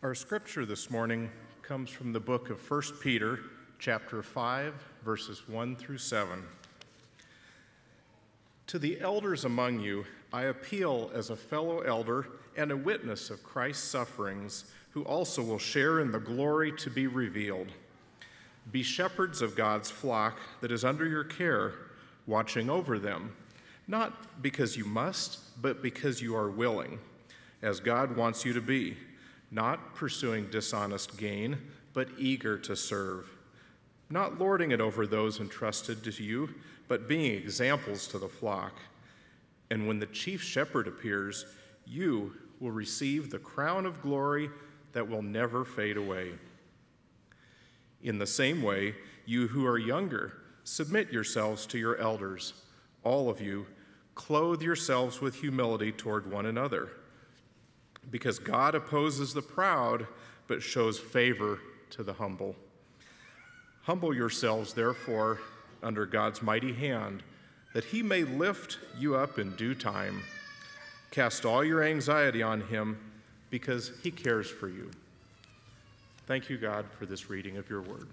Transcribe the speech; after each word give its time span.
Our 0.00 0.14
scripture 0.14 0.64
this 0.64 0.92
morning 0.92 1.28
comes 1.60 1.90
from 1.90 2.12
the 2.12 2.20
book 2.20 2.50
of 2.50 2.70
1 2.70 2.82
Peter, 3.00 3.40
chapter 3.80 4.22
5, 4.22 4.72
verses 5.04 5.48
1 5.48 5.74
through 5.74 5.98
7. 5.98 6.44
To 8.68 8.78
the 8.78 9.00
elders 9.00 9.44
among 9.44 9.80
you, 9.80 10.04
I 10.32 10.44
appeal 10.44 11.10
as 11.12 11.30
a 11.30 11.36
fellow 11.36 11.80
elder 11.80 12.28
and 12.56 12.70
a 12.70 12.76
witness 12.76 13.28
of 13.28 13.42
Christ's 13.42 13.88
sufferings, 13.88 14.66
who 14.90 15.02
also 15.02 15.42
will 15.42 15.58
share 15.58 15.98
in 15.98 16.12
the 16.12 16.20
glory 16.20 16.70
to 16.76 16.90
be 16.90 17.08
revealed. 17.08 17.72
Be 18.70 18.84
shepherds 18.84 19.42
of 19.42 19.56
God's 19.56 19.90
flock 19.90 20.38
that 20.60 20.70
is 20.70 20.84
under 20.84 21.08
your 21.08 21.24
care, 21.24 21.72
watching 22.24 22.70
over 22.70 23.00
them, 23.00 23.34
not 23.88 24.42
because 24.42 24.76
you 24.76 24.84
must, 24.84 25.60
but 25.60 25.82
because 25.82 26.22
you 26.22 26.36
are 26.36 26.50
willing, 26.50 27.00
as 27.62 27.80
God 27.80 28.16
wants 28.16 28.44
you 28.44 28.52
to 28.52 28.60
be, 28.60 28.96
not 29.50 29.94
pursuing 29.94 30.50
dishonest 30.50 31.16
gain, 31.16 31.58
but 31.92 32.08
eager 32.18 32.58
to 32.58 32.76
serve, 32.76 33.28
not 34.10 34.38
lording 34.38 34.70
it 34.70 34.80
over 34.80 35.06
those 35.06 35.40
entrusted 35.40 36.04
to 36.04 36.22
you, 36.22 36.54
but 36.86 37.08
being 37.08 37.32
examples 37.32 38.06
to 38.08 38.18
the 38.18 38.28
flock. 38.28 38.72
And 39.70 39.86
when 39.86 39.98
the 39.98 40.06
chief 40.06 40.42
shepherd 40.42 40.86
appears, 40.86 41.46
you 41.86 42.34
will 42.60 42.70
receive 42.70 43.30
the 43.30 43.38
crown 43.38 43.86
of 43.86 44.02
glory 44.02 44.50
that 44.92 45.08
will 45.08 45.22
never 45.22 45.64
fade 45.64 45.96
away. 45.96 46.32
In 48.02 48.18
the 48.18 48.26
same 48.26 48.62
way, 48.62 48.94
you 49.26 49.48
who 49.48 49.66
are 49.66 49.78
younger, 49.78 50.32
submit 50.64 51.12
yourselves 51.12 51.66
to 51.66 51.78
your 51.78 51.96
elders. 51.98 52.54
All 53.04 53.28
of 53.28 53.40
you, 53.40 53.66
clothe 54.14 54.62
yourselves 54.62 55.20
with 55.20 55.34
humility 55.34 55.92
toward 55.92 56.30
one 56.30 56.46
another. 56.46 56.90
Because 58.10 58.38
God 58.38 58.74
opposes 58.74 59.34
the 59.34 59.42
proud, 59.42 60.06
but 60.46 60.62
shows 60.62 60.98
favor 60.98 61.60
to 61.90 62.02
the 62.02 62.14
humble. 62.14 62.56
Humble 63.82 64.14
yourselves, 64.14 64.72
therefore, 64.72 65.40
under 65.82 66.06
God's 66.06 66.42
mighty 66.42 66.72
hand, 66.72 67.22
that 67.74 67.84
he 67.84 68.02
may 68.02 68.24
lift 68.24 68.78
you 68.98 69.16
up 69.16 69.38
in 69.38 69.54
due 69.56 69.74
time. 69.74 70.22
Cast 71.10 71.44
all 71.44 71.64
your 71.64 71.82
anxiety 71.82 72.42
on 72.42 72.62
him, 72.62 72.98
because 73.50 73.92
he 74.02 74.10
cares 74.10 74.50
for 74.50 74.68
you. 74.68 74.90
Thank 76.26 76.50
you, 76.50 76.58
God, 76.58 76.84
for 76.98 77.06
this 77.06 77.30
reading 77.30 77.56
of 77.56 77.70
your 77.70 77.80
word. 77.80 78.08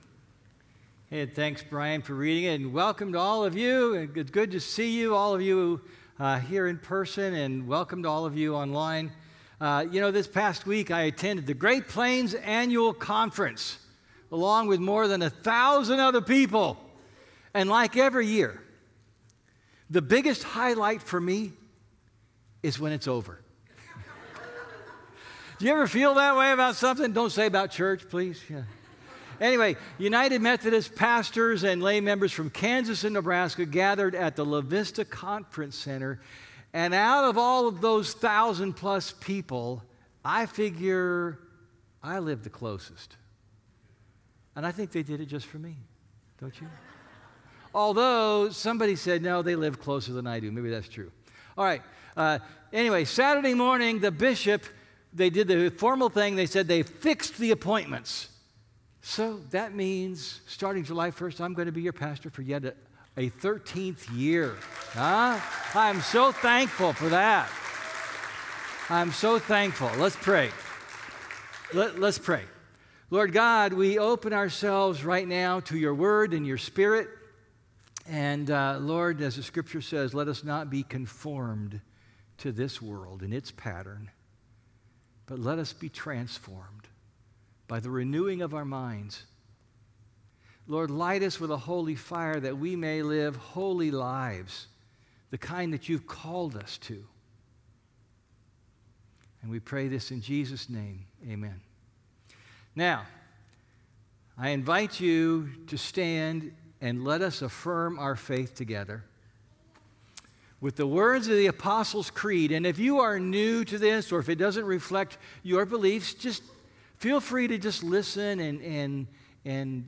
Hey, 1.09 1.25
thanks, 1.25 1.63
Brian, 1.69 2.01
for 2.01 2.15
reading 2.15 2.45
it. 2.45 2.61
And 2.61 2.73
welcome 2.73 3.11
to 3.11 3.19
all 3.19 3.43
of 3.43 3.57
you. 3.57 4.09
It's 4.15 4.31
good 4.31 4.51
to 4.51 4.59
see 4.59 4.97
you, 4.97 5.13
all 5.13 5.35
of 5.35 5.41
you 5.41 5.81
uh, 6.19 6.39
here 6.39 6.67
in 6.67 6.77
person, 6.77 7.33
and 7.33 7.67
welcome 7.67 8.03
to 8.03 8.09
all 8.09 8.25
of 8.25 8.37
you 8.37 8.55
online. 8.55 9.11
Uh, 9.59 9.85
you 9.89 10.01
know, 10.01 10.11
this 10.11 10.27
past 10.27 10.65
week 10.65 10.91
I 10.91 11.03
attended 11.03 11.47
the 11.47 11.53
Great 11.53 11.87
Plains 11.87 12.33
Annual 12.33 12.93
Conference 12.93 13.77
along 14.31 14.67
with 14.67 14.79
more 14.79 15.07
than 15.07 15.21
a 15.21 15.29
thousand 15.29 15.99
other 15.99 16.21
people. 16.21 16.77
And 17.53 17.69
like 17.69 17.95
every 17.95 18.27
year, 18.27 18.61
the 19.89 20.01
biggest 20.01 20.43
highlight 20.43 21.01
for 21.01 21.21
me 21.21 21.53
is 22.63 22.79
when 22.79 22.91
it's 22.91 23.07
over. 23.07 23.39
Do 25.59 25.65
you 25.65 25.71
ever 25.71 25.87
feel 25.87 26.15
that 26.15 26.35
way 26.35 26.51
about 26.51 26.75
something? 26.75 27.13
Don't 27.13 27.31
say 27.31 27.45
about 27.45 27.71
church, 27.71 28.09
please. 28.09 28.41
Yeah. 28.49 28.63
Anyway, 29.39 29.75
United 29.97 30.41
Methodist 30.41 30.95
pastors 30.95 31.63
and 31.63 31.81
lay 31.83 32.01
members 32.01 32.31
from 32.31 32.49
Kansas 32.49 33.03
and 33.03 33.13
Nebraska 33.13 33.65
gathered 33.65 34.15
at 34.15 34.35
the 34.35 34.45
La 34.45 34.61
Vista 34.61 35.05
Conference 35.05 35.77
Center. 35.77 36.19
And 36.75 36.93
out 36.93 37.23
of 37.23 37.37
all 37.37 37.69
of 37.69 37.79
those 37.79 38.11
thousand 38.11 38.73
plus 38.73 39.13
people, 39.21 39.81
I 40.25 40.45
figure 40.45 41.39
I 42.03 42.19
live 42.19 42.43
the 42.43 42.49
closest. 42.49 43.15
And 44.57 44.65
I 44.65 44.73
think 44.73 44.91
they 44.91 45.01
did 45.01 45.21
it 45.21 45.27
just 45.27 45.45
for 45.45 45.57
me, 45.57 45.77
don't 46.37 46.59
you? 46.59 46.67
Although 47.73 48.49
somebody 48.49 48.97
said, 48.97 49.21
no, 49.21 49.41
they 49.41 49.55
live 49.55 49.79
closer 49.79 50.11
than 50.11 50.27
I 50.27 50.41
do. 50.41 50.51
Maybe 50.51 50.69
that's 50.69 50.89
true. 50.89 51.13
All 51.57 51.63
right. 51.63 51.81
Uh, 52.17 52.39
anyway, 52.73 53.05
Saturday 53.05 53.53
morning, 53.53 53.99
the 53.99 54.11
bishop 54.11 54.65
they 55.13 55.29
did 55.29 55.47
the 55.47 55.69
formal 55.69 56.09
thing. 56.09 56.35
They 56.35 56.45
said 56.45 56.67
they 56.67 56.83
fixed 56.83 57.37
the 57.37 57.51
appointments. 57.51 58.27
So 59.01 59.39
that 59.51 59.73
means 59.73 60.41
starting 60.45 60.83
July 60.83 61.11
1st, 61.11 61.39
I'm 61.39 61.53
going 61.53 61.67
to 61.67 61.71
be 61.71 61.83
your 61.83 61.93
pastor 61.93 62.29
for 62.29 62.41
yet 62.41 62.65
a, 63.17 63.25
a 63.25 63.29
13th 63.29 64.15
year. 64.15 64.55
Huh? 64.93 65.39
I'm 65.73 66.01
so 66.01 66.31
thankful 66.31 66.93
for 66.93 67.09
that. 67.09 67.49
I'm 68.89 69.11
so 69.11 69.39
thankful. 69.39 69.89
Let's 69.97 70.15
pray. 70.15 70.51
Let, 71.73 72.01
us 72.01 72.17
pray. 72.17 72.43
Lord 73.09 73.33
God, 73.33 73.73
we 73.73 73.97
open 73.97 74.33
ourselves 74.33 75.03
right 75.03 75.27
now 75.27 75.59
to 75.61 75.77
your 75.77 75.95
word 75.95 76.33
and 76.33 76.45
your 76.45 76.57
spirit. 76.57 77.07
And 78.07 78.51
uh, 78.51 78.77
Lord, 78.79 79.21
as 79.21 79.35
the 79.35 79.43
scripture 79.43 79.81
says, 79.81 80.13
let 80.13 80.27
us 80.27 80.43
not 80.43 80.69
be 80.69 80.83
conformed 80.83 81.81
to 82.37 82.51
this 82.51 82.81
world 82.81 83.23
and 83.23 83.33
its 83.33 83.51
pattern 83.51 84.11
but 85.25 85.39
let 85.39 85.59
us 85.59 85.73
be 85.73 85.89
transformed 85.89 86.87
by 87.67 87.79
the 87.79 87.89
renewing 87.89 88.41
of 88.41 88.53
our 88.53 88.65
minds. 88.65 89.25
Lord, 90.67 90.89
light 90.89 91.21
us 91.21 91.39
with 91.39 91.51
a 91.51 91.57
holy 91.57 91.95
fire 91.95 92.39
that 92.39 92.57
we 92.57 92.75
may 92.75 93.03
live 93.03 93.35
holy 93.35 93.91
lives, 93.91 94.67
the 95.29 95.37
kind 95.37 95.73
that 95.73 95.87
you've 95.87 96.07
called 96.07 96.55
us 96.55 96.77
to. 96.79 97.03
And 99.41 99.51
we 99.51 99.59
pray 99.59 99.87
this 99.87 100.09
in 100.09 100.21
Jesus' 100.21 100.69
name. 100.69 101.05
Amen. 101.29 101.61
Now, 102.75 103.03
I 104.37 104.49
invite 104.49 104.99
you 104.99 105.49
to 105.67 105.77
stand 105.77 106.51
and 106.81 107.03
let 107.03 107.21
us 107.21 107.41
affirm 107.41 107.99
our 107.99 108.15
faith 108.15 108.55
together 108.55 109.03
with 110.59 110.77
the 110.77 110.87
words 110.87 111.27
of 111.27 111.37
the 111.37 111.45
Apostles' 111.45 112.09
Creed. 112.09 112.51
And 112.51 112.65
if 112.65 112.79
you 112.79 112.99
are 112.99 113.19
new 113.19 113.63
to 113.65 113.77
this 113.77 114.11
or 114.11 114.19
if 114.19 114.29
it 114.29 114.35
doesn't 114.35 114.65
reflect 114.65 115.19
your 115.43 115.65
beliefs, 115.65 116.15
just 116.15 116.41
feel 116.97 117.19
free 117.19 117.47
to 117.47 117.57
just 117.59 117.83
listen 117.83 118.39
and, 118.39 118.61
and, 118.61 119.07
and 119.45 119.87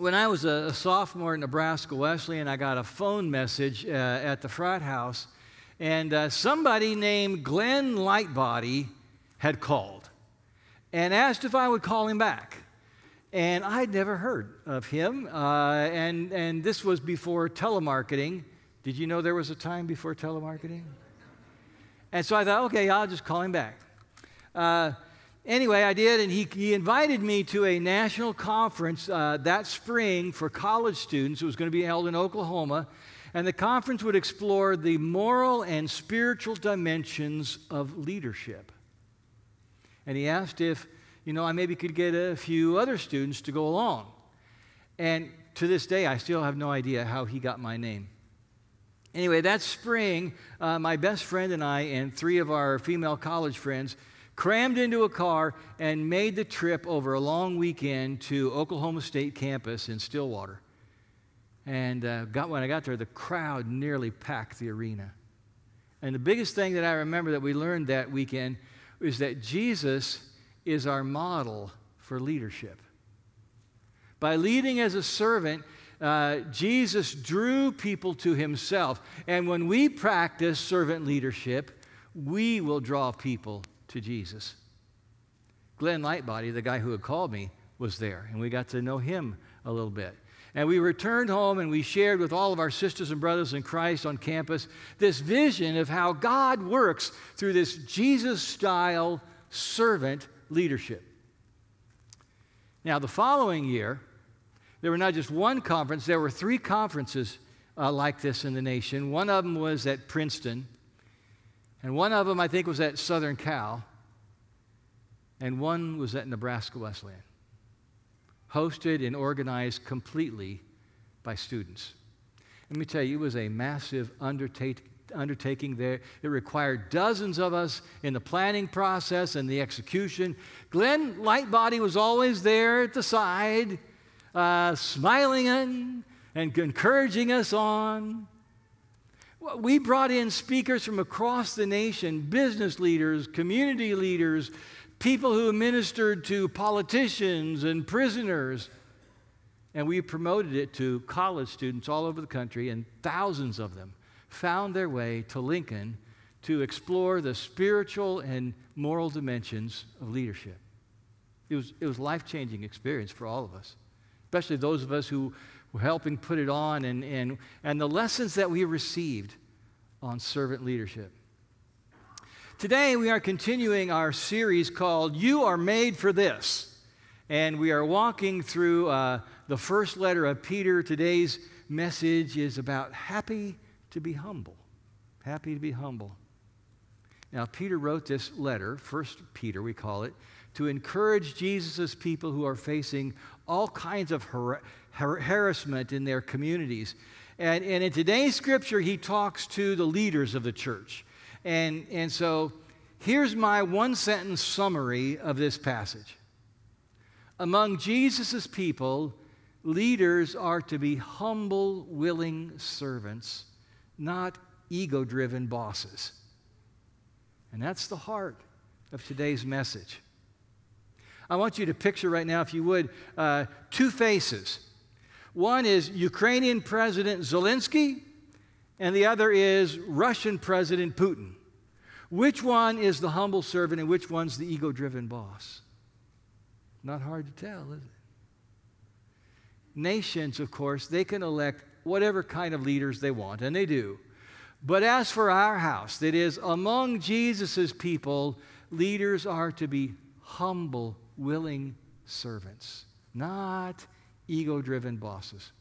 When 0.00 0.14
I 0.14 0.28
was 0.28 0.46
a, 0.46 0.72
sophomore 0.72 1.34
at 1.34 1.40
Nebraska 1.40 1.94
Wesleyan, 1.94 2.48
I 2.48 2.56
got 2.56 2.78
a 2.78 2.82
phone 2.82 3.30
message 3.30 3.84
uh, 3.84 3.90
at 3.90 4.40
the 4.40 4.48
frat 4.48 4.80
house, 4.80 5.26
and 5.78 6.14
uh, 6.14 6.30
somebody 6.30 6.94
named 6.94 7.44
Glenn 7.44 7.96
Lightbody 7.96 8.88
had 9.36 9.60
called 9.60 10.08
and 10.90 11.12
asked 11.12 11.44
if 11.44 11.54
I 11.54 11.68
would 11.68 11.82
call 11.82 12.08
him 12.08 12.16
back. 12.16 12.56
And 13.34 13.62
I'd 13.62 13.92
never 13.92 14.16
heard 14.16 14.54
of 14.64 14.86
him, 14.86 15.28
uh, 15.30 15.74
and, 15.74 16.32
and 16.32 16.64
this 16.64 16.82
was 16.82 16.98
before 16.98 17.50
telemarketing. 17.50 18.44
Did 18.82 18.96
you 18.96 19.06
know 19.06 19.20
there 19.20 19.34
was 19.34 19.50
a 19.50 19.54
time 19.54 19.86
before 19.86 20.14
telemarketing? 20.14 20.84
And 22.10 22.24
so 22.24 22.36
I 22.36 22.44
thought, 22.46 22.64
okay, 22.64 22.88
I'll 22.88 23.06
just 23.06 23.26
call 23.26 23.42
him 23.42 23.52
back. 23.52 23.78
Anyway, 25.46 25.82
I 25.82 25.94
did, 25.94 26.20
and 26.20 26.30
he, 26.30 26.46
he 26.52 26.74
invited 26.74 27.22
me 27.22 27.42
to 27.44 27.64
a 27.64 27.78
national 27.78 28.34
conference 28.34 29.08
uh, 29.08 29.38
that 29.38 29.66
spring 29.66 30.32
for 30.32 30.50
college 30.50 30.96
students. 30.96 31.40
It 31.40 31.46
was 31.46 31.56
going 31.56 31.70
to 31.70 31.76
be 31.76 31.82
held 31.82 32.06
in 32.06 32.14
Oklahoma. 32.14 32.86
And 33.32 33.46
the 33.46 33.52
conference 33.52 34.02
would 34.02 34.16
explore 34.16 34.76
the 34.76 34.98
moral 34.98 35.62
and 35.62 35.88
spiritual 35.88 36.56
dimensions 36.56 37.58
of 37.70 37.96
leadership. 37.96 38.72
And 40.06 40.16
he 40.16 40.28
asked 40.28 40.60
if, 40.60 40.86
you 41.24 41.32
know, 41.32 41.44
I 41.44 41.52
maybe 41.52 41.76
could 41.76 41.94
get 41.94 42.14
a 42.14 42.36
few 42.36 42.76
other 42.76 42.98
students 42.98 43.40
to 43.42 43.52
go 43.52 43.68
along. 43.68 44.08
And 44.98 45.30
to 45.54 45.66
this 45.66 45.86
day, 45.86 46.06
I 46.06 46.18
still 46.18 46.42
have 46.42 46.56
no 46.56 46.70
idea 46.70 47.04
how 47.04 47.24
he 47.24 47.38
got 47.38 47.60
my 47.60 47.76
name. 47.76 48.08
Anyway, 49.14 49.40
that 49.40 49.60
spring, 49.60 50.34
uh, 50.60 50.78
my 50.78 50.96
best 50.96 51.24
friend 51.24 51.52
and 51.52 51.64
I, 51.64 51.80
and 51.82 52.14
three 52.14 52.38
of 52.38 52.50
our 52.50 52.78
female 52.78 53.16
college 53.16 53.58
friends, 53.58 53.96
crammed 54.40 54.78
into 54.78 55.04
a 55.04 55.08
car 55.10 55.54
and 55.78 56.08
made 56.08 56.34
the 56.34 56.42
trip 56.42 56.86
over 56.86 57.12
a 57.12 57.20
long 57.20 57.58
weekend 57.58 58.22
to 58.22 58.50
Oklahoma 58.54 59.02
State 59.02 59.34
campus 59.34 59.90
in 59.90 59.98
Stillwater. 59.98 60.62
And 61.66 62.06
uh, 62.06 62.24
got, 62.24 62.48
when 62.48 62.62
I 62.62 62.66
got 62.66 62.84
there, 62.84 62.96
the 62.96 63.04
crowd 63.04 63.68
nearly 63.68 64.10
packed 64.10 64.58
the 64.58 64.70
arena. 64.70 65.12
And 66.00 66.14
the 66.14 66.18
biggest 66.18 66.54
thing 66.54 66.72
that 66.72 66.84
I 66.84 66.92
remember 66.92 67.32
that 67.32 67.42
we 67.42 67.52
learned 67.52 67.88
that 67.88 68.10
weekend 68.10 68.56
is 68.98 69.18
that 69.18 69.42
Jesus 69.42 70.30
is 70.64 70.86
our 70.86 71.04
model 71.04 71.70
for 71.98 72.18
leadership. 72.18 72.80
By 74.20 74.36
leading 74.36 74.80
as 74.80 74.94
a 74.94 75.02
servant, 75.02 75.64
uh, 76.00 76.38
Jesus 76.50 77.12
drew 77.14 77.72
people 77.72 78.14
to 78.14 78.32
himself. 78.32 79.02
And 79.26 79.46
when 79.46 79.66
we 79.66 79.90
practice 79.90 80.58
servant 80.58 81.04
leadership, 81.04 81.84
we 82.14 82.62
will 82.62 82.80
draw 82.80 83.12
people 83.12 83.64
to 83.90 84.00
Jesus. 84.00 84.54
Glenn 85.78 86.02
Lightbody, 86.02 86.52
the 86.52 86.62
guy 86.62 86.78
who 86.78 86.90
had 86.90 87.02
called 87.02 87.32
me, 87.32 87.50
was 87.78 87.98
there, 87.98 88.28
and 88.30 88.40
we 88.40 88.50
got 88.50 88.68
to 88.68 88.82
know 88.82 88.98
him 88.98 89.36
a 89.64 89.72
little 89.72 89.90
bit. 89.90 90.14
And 90.54 90.66
we 90.66 90.78
returned 90.78 91.30
home 91.30 91.60
and 91.60 91.70
we 91.70 91.82
shared 91.82 92.18
with 92.18 92.32
all 92.32 92.52
of 92.52 92.58
our 92.58 92.70
sisters 92.70 93.10
and 93.10 93.20
brothers 93.20 93.54
in 93.54 93.62
Christ 93.62 94.04
on 94.04 94.16
campus 94.16 94.66
this 94.98 95.20
vision 95.20 95.76
of 95.76 95.88
how 95.88 96.12
God 96.12 96.62
works 96.62 97.12
through 97.36 97.52
this 97.52 97.76
Jesus 97.76 98.42
style 98.42 99.22
servant 99.48 100.26
leadership. 100.48 101.02
Now, 102.84 102.98
the 102.98 103.08
following 103.08 103.64
year, 103.64 104.00
there 104.80 104.90
were 104.90 104.98
not 104.98 105.14
just 105.14 105.30
one 105.30 105.60
conference, 105.60 106.06
there 106.06 106.20
were 106.20 106.30
three 106.30 106.58
conferences 106.58 107.38
uh, 107.76 107.92
like 107.92 108.20
this 108.20 108.44
in 108.44 108.54
the 108.54 108.62
nation. 108.62 109.10
One 109.10 109.30
of 109.30 109.44
them 109.44 109.54
was 109.54 109.86
at 109.86 110.08
Princeton, 110.08 110.66
and 111.82 111.94
one 111.94 112.12
of 112.12 112.26
them, 112.26 112.40
I 112.40 112.48
think, 112.48 112.66
was 112.66 112.80
at 112.80 112.98
Southern 112.98 113.36
Cal, 113.36 113.84
and 115.40 115.60
one 115.60 115.98
was 115.98 116.14
at 116.14 116.28
Nebraska 116.28 116.78
Wesleyan 116.78 117.22
hosted 118.52 119.06
and 119.06 119.14
organized 119.14 119.84
completely 119.84 120.60
by 121.22 121.34
students. 121.34 121.94
Let 122.70 122.78
me 122.78 122.84
tell 122.84 123.02
you, 123.02 123.18
it 123.18 123.20
was 123.20 123.36
a 123.36 123.48
massive 123.48 124.10
undertake, 124.20 124.84
undertaking 125.14 125.76
there. 125.76 126.00
It 126.22 126.28
required 126.28 126.90
dozens 126.90 127.38
of 127.38 127.52
us 127.52 127.82
in 128.02 128.12
the 128.12 128.20
planning 128.20 128.68
process 128.68 129.36
and 129.36 129.48
the 129.48 129.60
execution. 129.60 130.36
Glenn 130.70 131.16
Lightbody 131.16 131.80
was 131.80 131.96
always 131.96 132.42
there 132.42 132.82
at 132.82 132.94
the 132.94 133.02
side, 133.02 133.78
uh, 134.34 134.74
smiling 134.74 135.48
and, 135.48 136.04
and 136.34 136.56
encouraging 136.56 137.32
us 137.32 137.52
on. 137.52 138.26
We 139.56 139.78
brought 139.78 140.10
in 140.10 140.30
speakers 140.30 140.84
from 140.84 140.98
across 140.98 141.54
the 141.54 141.66
nation, 141.66 142.20
business 142.20 142.78
leaders, 142.78 143.26
community 143.26 143.94
leaders, 143.94 144.50
people 144.98 145.32
who 145.32 145.52
ministered 145.52 146.24
to 146.26 146.48
politicians 146.48 147.64
and 147.64 147.86
prisoners. 147.86 148.68
And 149.74 149.88
we 149.88 150.02
promoted 150.02 150.54
it 150.54 150.74
to 150.74 151.00
college 151.00 151.48
students 151.48 151.88
all 151.88 152.04
over 152.04 152.20
the 152.20 152.26
country, 152.26 152.68
and 152.68 152.84
thousands 153.02 153.58
of 153.58 153.74
them 153.74 153.94
found 154.28 154.74
their 154.74 154.88
way 154.88 155.22
to 155.28 155.40
Lincoln 155.40 155.96
to 156.42 156.62
explore 156.62 157.20
the 157.20 157.34
spiritual 157.34 158.20
and 158.20 158.52
moral 158.76 159.10
dimensions 159.10 159.86
of 160.00 160.10
leadership. 160.10 160.58
It 161.48 161.56
was, 161.56 161.72
it 161.80 161.86
was 161.86 161.98
a 161.98 162.02
life 162.02 162.24
changing 162.24 162.62
experience 162.62 163.10
for 163.10 163.26
all 163.26 163.44
of 163.44 163.54
us, 163.54 163.76
especially 164.24 164.56
those 164.56 164.82
of 164.82 164.92
us 164.92 165.08
who 165.08 165.34
helping 165.78 166.16
put 166.16 166.38
it 166.38 166.48
on 166.48 166.84
and, 166.84 167.04
and, 167.04 167.38
and 167.62 167.80
the 167.80 167.88
lessons 167.88 168.34
that 168.34 168.50
we 168.50 168.64
received 168.64 169.34
on 170.02 170.18
servant 170.18 170.64
leadership. 170.64 171.12
Today, 172.58 172.96
we 172.96 173.10
are 173.10 173.20
continuing 173.20 173.90
our 173.90 174.12
series 174.12 174.68
called 174.68 175.16
You 175.16 175.44
Are 175.44 175.56
Made 175.56 175.96
for 175.96 176.12
This. 176.12 176.78
And 177.28 177.58
we 177.58 177.70
are 177.70 177.84
walking 177.84 178.42
through 178.42 178.88
uh, 178.88 179.20
the 179.48 179.56
first 179.56 179.96
letter 179.96 180.26
of 180.26 180.42
Peter. 180.42 180.82
Today's 180.82 181.38
message 181.68 182.36
is 182.36 182.58
about 182.58 182.92
happy 182.92 183.56
to 183.92 184.00
be 184.00 184.12
humble. 184.12 184.56
Happy 185.24 185.54
to 185.54 185.60
be 185.60 185.70
humble. 185.70 186.16
Now, 187.32 187.46
Peter 187.46 187.78
wrote 187.78 188.06
this 188.06 188.32
letter, 188.36 188.76
First 188.76 189.20
Peter, 189.32 189.62
we 189.62 189.72
call 189.72 190.02
it, 190.02 190.12
to 190.54 190.66
encourage 190.66 191.36
Jesus' 191.36 191.94
people 191.94 192.32
who 192.32 192.44
are 192.44 192.56
facing 192.56 193.14
all 193.50 193.66
kinds 193.66 194.12
of 194.12 194.22
har- 194.22 194.62
har- 194.92 195.18
harassment 195.18 195.92
in 195.92 196.04
their 196.04 196.20
communities. 196.20 196.94
And, 197.36 197.64
and 197.64 197.82
in 197.82 197.90
today's 197.90 198.36
scripture, 198.36 198.80
he 198.80 198.96
talks 198.96 199.48
to 199.48 199.74
the 199.74 199.84
leaders 199.84 200.36
of 200.36 200.44
the 200.44 200.52
church. 200.52 201.04
And, 201.44 201.84
and 201.90 202.12
so 202.12 202.52
here's 203.00 203.34
my 203.34 203.62
one 203.62 203.96
sentence 203.96 204.40
summary 204.40 205.18
of 205.18 205.36
this 205.36 205.58
passage. 205.58 206.16
Among 207.40 207.78
Jesus' 207.78 208.46
people, 208.46 209.12
leaders 209.64 210.36
are 210.36 210.60
to 210.62 210.78
be 210.78 210.94
humble, 210.94 211.86
willing 211.88 212.52
servants, 212.56 213.46
not 213.98 214.38
ego 214.68 215.02
driven 215.02 215.46
bosses. 215.46 216.12
And 217.52 217.60
that's 217.60 217.88
the 217.88 217.96
heart 217.96 218.42
of 218.92 219.04
today's 219.04 219.44
message. 219.44 220.00
I 221.30 221.36
want 221.36 221.58
you 221.58 221.66
to 221.66 221.74
picture 221.74 222.10
right 222.10 222.26
now, 222.26 222.40
if 222.40 222.52
you 222.52 222.64
would, 222.64 222.90
uh, 223.16 223.44
two 223.70 223.90
faces. 223.90 224.58
One 225.32 225.64
is 225.64 225.88
Ukrainian 225.90 226.60
President 226.60 227.22
Zelensky, 227.22 228.02
and 228.80 228.96
the 228.96 229.06
other 229.06 229.30
is 229.30 229.78
Russian 229.78 230.38
President 230.40 230.96
Putin. 230.96 231.34
Which 232.10 232.42
one 232.42 232.78
is 232.78 233.00
the 233.00 233.10
humble 233.10 233.42
servant 233.42 233.80
and 233.80 233.88
which 233.88 234.10
one's 234.10 234.36
the 234.36 234.52
ego 234.52 234.72
driven 234.72 235.06
boss? 235.06 235.60
Not 236.82 237.00
hard 237.00 237.26
to 237.26 237.32
tell, 237.32 237.72
is 237.72 237.82
it? 237.82 237.90
Nations, 239.76 240.40
of 240.40 240.50
course, 240.50 240.88
they 240.88 241.04
can 241.04 241.22
elect 241.22 241.62
whatever 241.84 242.24
kind 242.24 242.54
of 242.54 242.62
leaders 242.62 243.00
they 243.00 243.12
want, 243.12 243.40
and 243.40 243.54
they 243.54 243.66
do. 243.66 244.00
But 244.62 244.82
as 244.82 245.12
for 245.12 245.30
our 245.30 245.58
house, 245.58 245.98
that 245.98 246.14
is, 246.14 246.38
among 246.42 246.98
Jesus' 247.00 247.72
people, 247.72 248.38
leaders 248.72 249.26
are 249.26 249.52
to 249.52 249.68
be 249.68 249.94
humble, 250.20 250.96
willing 251.20 251.76
servants, 252.06 252.86
not 253.14 253.86
ego 254.26 254.62
driven 254.62 254.96
bosses. 254.96 255.52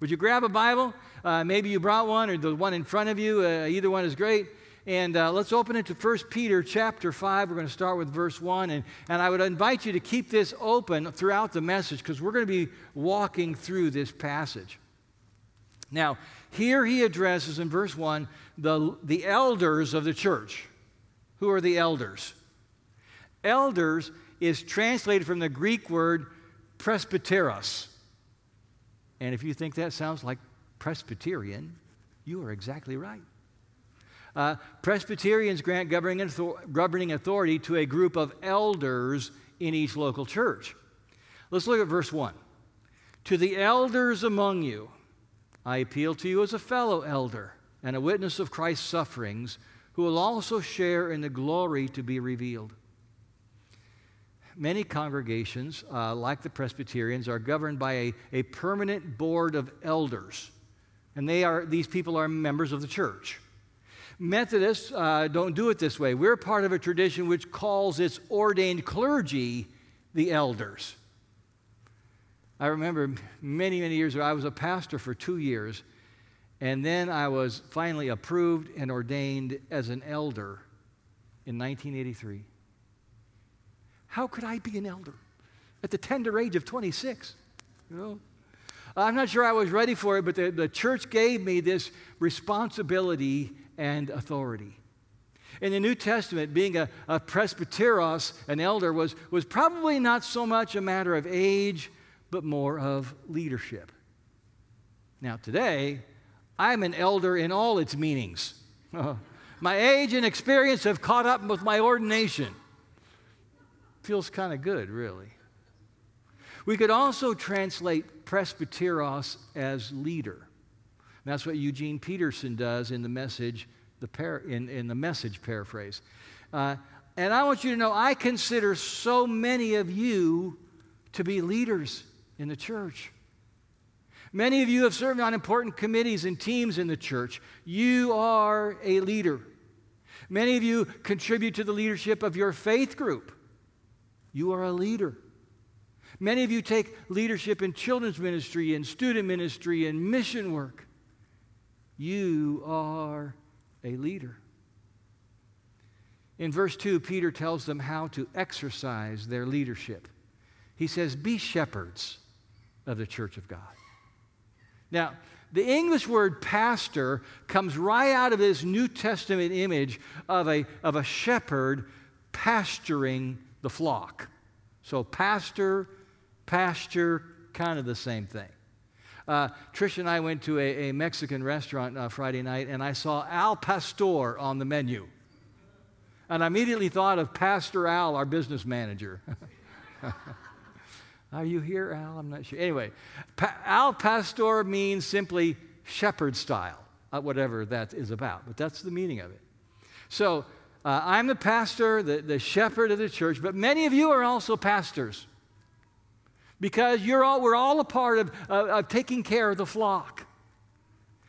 Would 0.00 0.10
you 0.10 0.16
grab 0.16 0.44
a 0.44 0.48
Bible? 0.48 0.94
Uh, 1.24 1.44
maybe 1.44 1.68
you 1.68 1.80
brought 1.80 2.06
one 2.06 2.28
or 2.30 2.36
the 2.36 2.54
one 2.54 2.74
in 2.74 2.84
front 2.84 3.08
of 3.08 3.18
you. 3.18 3.44
Uh, 3.44 3.66
either 3.66 3.90
one 3.90 4.04
is 4.04 4.14
great. 4.14 4.46
And 4.86 5.16
uh, 5.16 5.32
let's 5.32 5.52
open 5.52 5.76
it 5.76 5.86
to 5.86 5.94
1 5.94 6.18
Peter 6.30 6.62
chapter 6.62 7.12
5. 7.12 7.50
We're 7.50 7.56
going 7.56 7.66
to 7.66 7.72
start 7.72 7.98
with 7.98 8.08
verse 8.08 8.40
1. 8.40 8.70
And, 8.70 8.84
and 9.08 9.20
I 9.20 9.28
would 9.28 9.40
invite 9.40 9.84
you 9.84 9.92
to 9.92 10.00
keep 10.00 10.30
this 10.30 10.54
open 10.60 11.12
throughout 11.12 11.52
the 11.52 11.60
message 11.60 11.98
because 11.98 12.22
we're 12.22 12.32
going 12.32 12.46
to 12.46 12.66
be 12.66 12.72
walking 12.94 13.54
through 13.54 13.90
this 13.90 14.10
passage. 14.10 14.78
Now, 15.90 16.16
here 16.52 16.86
he 16.86 17.02
addresses 17.02 17.58
in 17.58 17.68
verse 17.68 17.96
1 17.96 18.28
the, 18.56 18.96
the 19.02 19.26
elders 19.26 19.94
of 19.94 20.04
the 20.04 20.14
church. 20.14 20.66
Who 21.40 21.50
are 21.50 21.60
the 21.60 21.76
elders? 21.76 22.32
Elders 23.44 24.10
is 24.40 24.62
translated 24.62 25.26
from 25.26 25.38
the 25.38 25.48
Greek 25.48 25.90
word 25.90 26.26
presbyteros. 26.78 27.88
And 29.20 29.34
if 29.34 29.42
you 29.42 29.54
think 29.54 29.74
that 29.76 29.92
sounds 29.92 30.22
like 30.22 30.38
Presbyterian, 30.78 31.74
you 32.24 32.42
are 32.42 32.52
exactly 32.52 32.96
right. 32.96 33.22
Uh, 34.36 34.56
Presbyterians 34.82 35.62
grant 35.62 35.88
governing, 35.90 36.20
authority 37.12 37.58
to 37.58 37.76
a 37.76 37.86
group 37.86 38.16
of 38.16 38.32
elders 38.42 39.32
in 39.58 39.74
each 39.74 39.96
local 39.96 40.24
church. 40.24 40.76
Let's 41.50 41.66
look 41.66 41.80
at 41.80 41.88
verse 41.88 42.12
1. 42.12 42.34
To 43.24 43.36
the 43.36 43.56
elders 43.56 44.22
among 44.22 44.62
you, 44.62 44.90
I 45.66 45.78
appeal 45.78 46.14
to 46.16 46.28
you 46.28 46.42
as 46.42 46.52
a 46.52 46.58
fellow 46.58 47.02
elder 47.02 47.54
and 47.82 47.96
a 47.96 48.00
witness 48.00 48.38
of 48.38 48.50
Christ's 48.50 48.86
sufferings, 48.86 49.58
who 49.92 50.02
will 50.02 50.18
also 50.18 50.60
share 50.60 51.10
in 51.10 51.20
the 51.20 51.28
glory 51.28 51.88
to 51.88 52.02
be 52.02 52.20
revealed. 52.20 52.72
Many 54.58 54.82
congregations, 54.82 55.84
uh, 55.92 56.16
like 56.16 56.42
the 56.42 56.50
Presbyterians, 56.50 57.28
are 57.28 57.38
governed 57.38 57.78
by 57.78 57.92
a, 57.92 58.14
a 58.32 58.42
permanent 58.42 59.16
board 59.16 59.54
of 59.54 59.70
elders, 59.84 60.50
and 61.14 61.28
they 61.28 61.44
are, 61.44 61.64
these 61.64 61.86
people 61.86 62.16
are 62.16 62.26
members 62.26 62.72
of 62.72 62.80
the 62.80 62.88
church. 62.88 63.38
Methodists 64.18 64.90
uh, 64.92 65.28
don't 65.28 65.54
do 65.54 65.70
it 65.70 65.78
this 65.78 66.00
way. 66.00 66.14
We're 66.14 66.36
part 66.36 66.64
of 66.64 66.72
a 66.72 66.78
tradition 66.78 67.28
which 67.28 67.52
calls 67.52 68.00
its 68.00 68.18
ordained 68.32 68.84
clergy 68.84 69.68
the 70.12 70.32
elders. 70.32 70.96
I 72.58 72.66
remember 72.66 73.14
many, 73.40 73.80
many 73.80 73.94
years 73.94 74.16
ago, 74.16 74.24
I 74.24 74.32
was 74.32 74.44
a 74.44 74.50
pastor 74.50 74.98
for 74.98 75.14
two 75.14 75.38
years, 75.38 75.84
and 76.60 76.84
then 76.84 77.08
I 77.08 77.28
was 77.28 77.62
finally 77.70 78.08
approved 78.08 78.70
and 78.76 78.90
ordained 78.90 79.60
as 79.70 79.88
an 79.88 80.02
elder 80.02 80.58
in 81.46 81.56
1983. 81.56 82.42
How 84.08 84.26
could 84.26 84.44
I 84.44 84.58
be 84.58 84.76
an 84.78 84.86
elder 84.86 85.14
at 85.82 85.90
the 85.90 85.98
tender 85.98 86.38
age 86.38 86.56
of 86.56 86.64
26? 86.64 87.34
You 87.90 87.96
know? 87.96 88.18
I'm 88.96 89.14
not 89.14 89.28
sure 89.28 89.44
I 89.44 89.52
was 89.52 89.70
ready 89.70 89.94
for 89.94 90.18
it, 90.18 90.24
but 90.24 90.34
the, 90.34 90.50
the 90.50 90.68
church 90.68 91.08
gave 91.08 91.42
me 91.42 91.60
this 91.60 91.90
responsibility 92.18 93.52
and 93.76 94.10
authority. 94.10 94.76
In 95.60 95.72
the 95.72 95.80
New 95.80 95.94
Testament, 95.94 96.52
being 96.52 96.76
a, 96.76 96.88
a 97.06 97.20
presbyteros, 97.20 98.32
an 98.48 98.60
elder, 98.60 98.92
was, 98.92 99.14
was 99.30 99.44
probably 99.44 99.98
not 99.98 100.24
so 100.24 100.46
much 100.46 100.74
a 100.74 100.80
matter 100.80 101.14
of 101.14 101.26
age, 101.26 101.90
but 102.30 102.44
more 102.44 102.78
of 102.78 103.14
leadership. 103.28 103.92
Now, 105.20 105.36
today, 105.36 106.00
I'm 106.58 106.82
an 106.82 106.94
elder 106.94 107.36
in 107.36 107.50
all 107.50 107.78
its 107.78 107.96
meanings. 107.96 108.54
my 109.60 109.76
age 109.76 110.12
and 110.12 110.24
experience 110.24 110.84
have 110.84 111.00
caught 111.00 111.26
up 111.26 111.42
with 111.44 111.62
my 111.62 111.80
ordination. 111.80 112.54
Feels 114.08 114.30
kind 114.30 114.54
of 114.54 114.62
good, 114.62 114.88
really. 114.88 115.28
We 116.64 116.78
could 116.78 116.88
also 116.88 117.34
translate 117.34 118.24
presbyteros 118.24 119.36
as 119.54 119.92
leader. 119.92 120.48
that's 121.26 121.44
what 121.44 121.58
Eugene 121.58 121.98
Peterson 121.98 122.56
does 122.56 122.90
in 122.90 123.02
the 123.02 123.08
message, 123.10 123.68
the 124.00 124.08
par- 124.08 124.44
in, 124.48 124.70
in 124.70 124.88
the 124.88 124.94
message 124.94 125.42
paraphrase. 125.42 126.00
Uh, 126.54 126.76
and 127.18 127.34
I 127.34 127.44
want 127.44 127.64
you 127.64 127.72
to 127.72 127.76
know 127.76 127.92
I 127.92 128.14
consider 128.14 128.74
so 128.74 129.26
many 129.26 129.74
of 129.74 129.90
you 129.90 130.56
to 131.12 131.22
be 131.22 131.42
leaders 131.42 132.02
in 132.38 132.48
the 132.48 132.56
church. 132.56 133.12
Many 134.32 134.62
of 134.62 134.70
you 134.70 134.84
have 134.84 134.94
served 134.94 135.20
on 135.20 135.34
important 135.34 135.76
committees 135.76 136.24
and 136.24 136.40
teams 136.40 136.78
in 136.78 136.86
the 136.86 136.96
church. 136.96 137.42
You 137.66 138.14
are 138.14 138.78
a 138.82 139.00
leader. 139.00 139.42
Many 140.30 140.56
of 140.56 140.62
you 140.62 140.86
contribute 140.86 141.56
to 141.56 141.64
the 141.64 141.72
leadership 141.72 142.22
of 142.22 142.36
your 142.36 142.54
faith 142.54 142.96
group. 142.96 143.32
You 144.38 144.52
are 144.52 144.62
a 144.62 144.70
leader. 144.70 145.18
Many 146.20 146.44
of 146.44 146.52
you 146.52 146.62
take 146.62 146.96
leadership 147.08 147.60
in 147.60 147.72
children's 147.72 148.20
ministry 148.20 148.76
and 148.76 148.86
student 148.86 149.26
ministry 149.26 149.88
and 149.88 150.12
mission 150.12 150.52
work. 150.52 150.86
You 151.96 152.62
are 152.64 153.34
a 153.82 153.96
leader. 153.96 154.38
In 156.38 156.52
verse 156.52 156.76
2, 156.76 157.00
Peter 157.00 157.32
tells 157.32 157.66
them 157.66 157.80
how 157.80 158.06
to 158.08 158.28
exercise 158.32 159.26
their 159.26 159.44
leadership. 159.44 160.06
He 160.76 160.86
says, 160.86 161.16
Be 161.16 161.36
shepherds 161.36 162.18
of 162.86 162.96
the 162.96 163.08
church 163.08 163.38
of 163.38 163.48
God. 163.48 163.58
Now, 164.92 165.14
the 165.52 165.66
English 165.66 166.06
word 166.06 166.40
pastor 166.40 167.22
comes 167.48 167.76
right 167.76 168.12
out 168.12 168.32
of 168.32 168.38
this 168.38 168.62
New 168.62 168.86
Testament 168.86 169.52
image 169.52 170.00
of 170.28 170.46
a, 170.46 170.64
of 170.84 170.94
a 170.94 171.02
shepherd 171.02 171.90
pasturing 172.30 173.38
the 173.62 173.70
flock. 173.70 174.28
So, 174.82 175.04
pastor, 175.04 175.88
pasture, 176.46 177.24
kind 177.52 177.78
of 177.78 177.84
the 177.84 177.94
same 177.94 178.26
thing. 178.26 178.48
Uh, 179.26 179.48
Trish 179.74 179.98
and 179.98 180.08
I 180.08 180.20
went 180.20 180.42
to 180.44 180.58
a, 180.58 180.88
a 180.88 180.92
Mexican 180.92 181.42
restaurant 181.42 181.98
uh, 181.98 182.08
Friday 182.08 182.40
night, 182.40 182.68
and 182.68 182.82
I 182.82 182.92
saw 182.92 183.26
Al 183.28 183.56
Pastor 183.56 184.38
on 184.38 184.58
the 184.58 184.64
menu. 184.64 185.06
And 186.30 186.42
I 186.42 186.46
immediately 186.46 186.88
thought 186.88 187.18
of 187.18 187.34
Pastor 187.34 187.86
Al, 187.86 188.16
our 188.16 188.24
business 188.24 188.64
manager. 188.64 189.20
Are 191.32 191.44
you 191.44 191.60
here, 191.60 191.92
Al? 191.92 192.18
I'm 192.18 192.30
not 192.30 192.46
sure. 192.46 192.58
Anyway, 192.58 192.90
pa- 193.36 193.56
Al 193.66 193.92
Pastor 193.92 194.64
means 194.64 195.04
simply 195.04 195.56
shepherd 195.84 196.34
style, 196.34 196.78
uh, 197.12 197.20
whatever 197.20 197.66
that 197.66 197.92
is 197.92 198.10
about, 198.10 198.46
but 198.46 198.56
that's 198.56 198.80
the 198.80 198.90
meaning 198.90 199.20
of 199.20 199.30
it. 199.30 199.40
So 200.08 200.46
uh, 200.84 201.02
I'm 201.04 201.26
the 201.26 201.34
pastor, 201.34 202.02
the, 202.02 202.18
the 202.18 202.38
shepherd 202.38 202.90
of 202.90 202.98
the 202.98 203.08
church, 203.08 203.42
but 203.42 203.54
many 203.54 203.86
of 203.86 203.92
you 203.92 204.10
are 204.10 204.22
also 204.22 204.56
pastors 204.56 205.26
because 206.60 207.02
you're 207.02 207.24
all, 207.24 207.40
we're 207.40 207.56
all 207.56 207.80
a 207.80 207.84
part 207.84 208.18
of, 208.18 208.30
of, 208.48 208.68
of 208.68 208.88
taking 208.88 209.22
care 209.22 209.50
of 209.50 209.56
the 209.56 209.66
flock. 209.66 210.26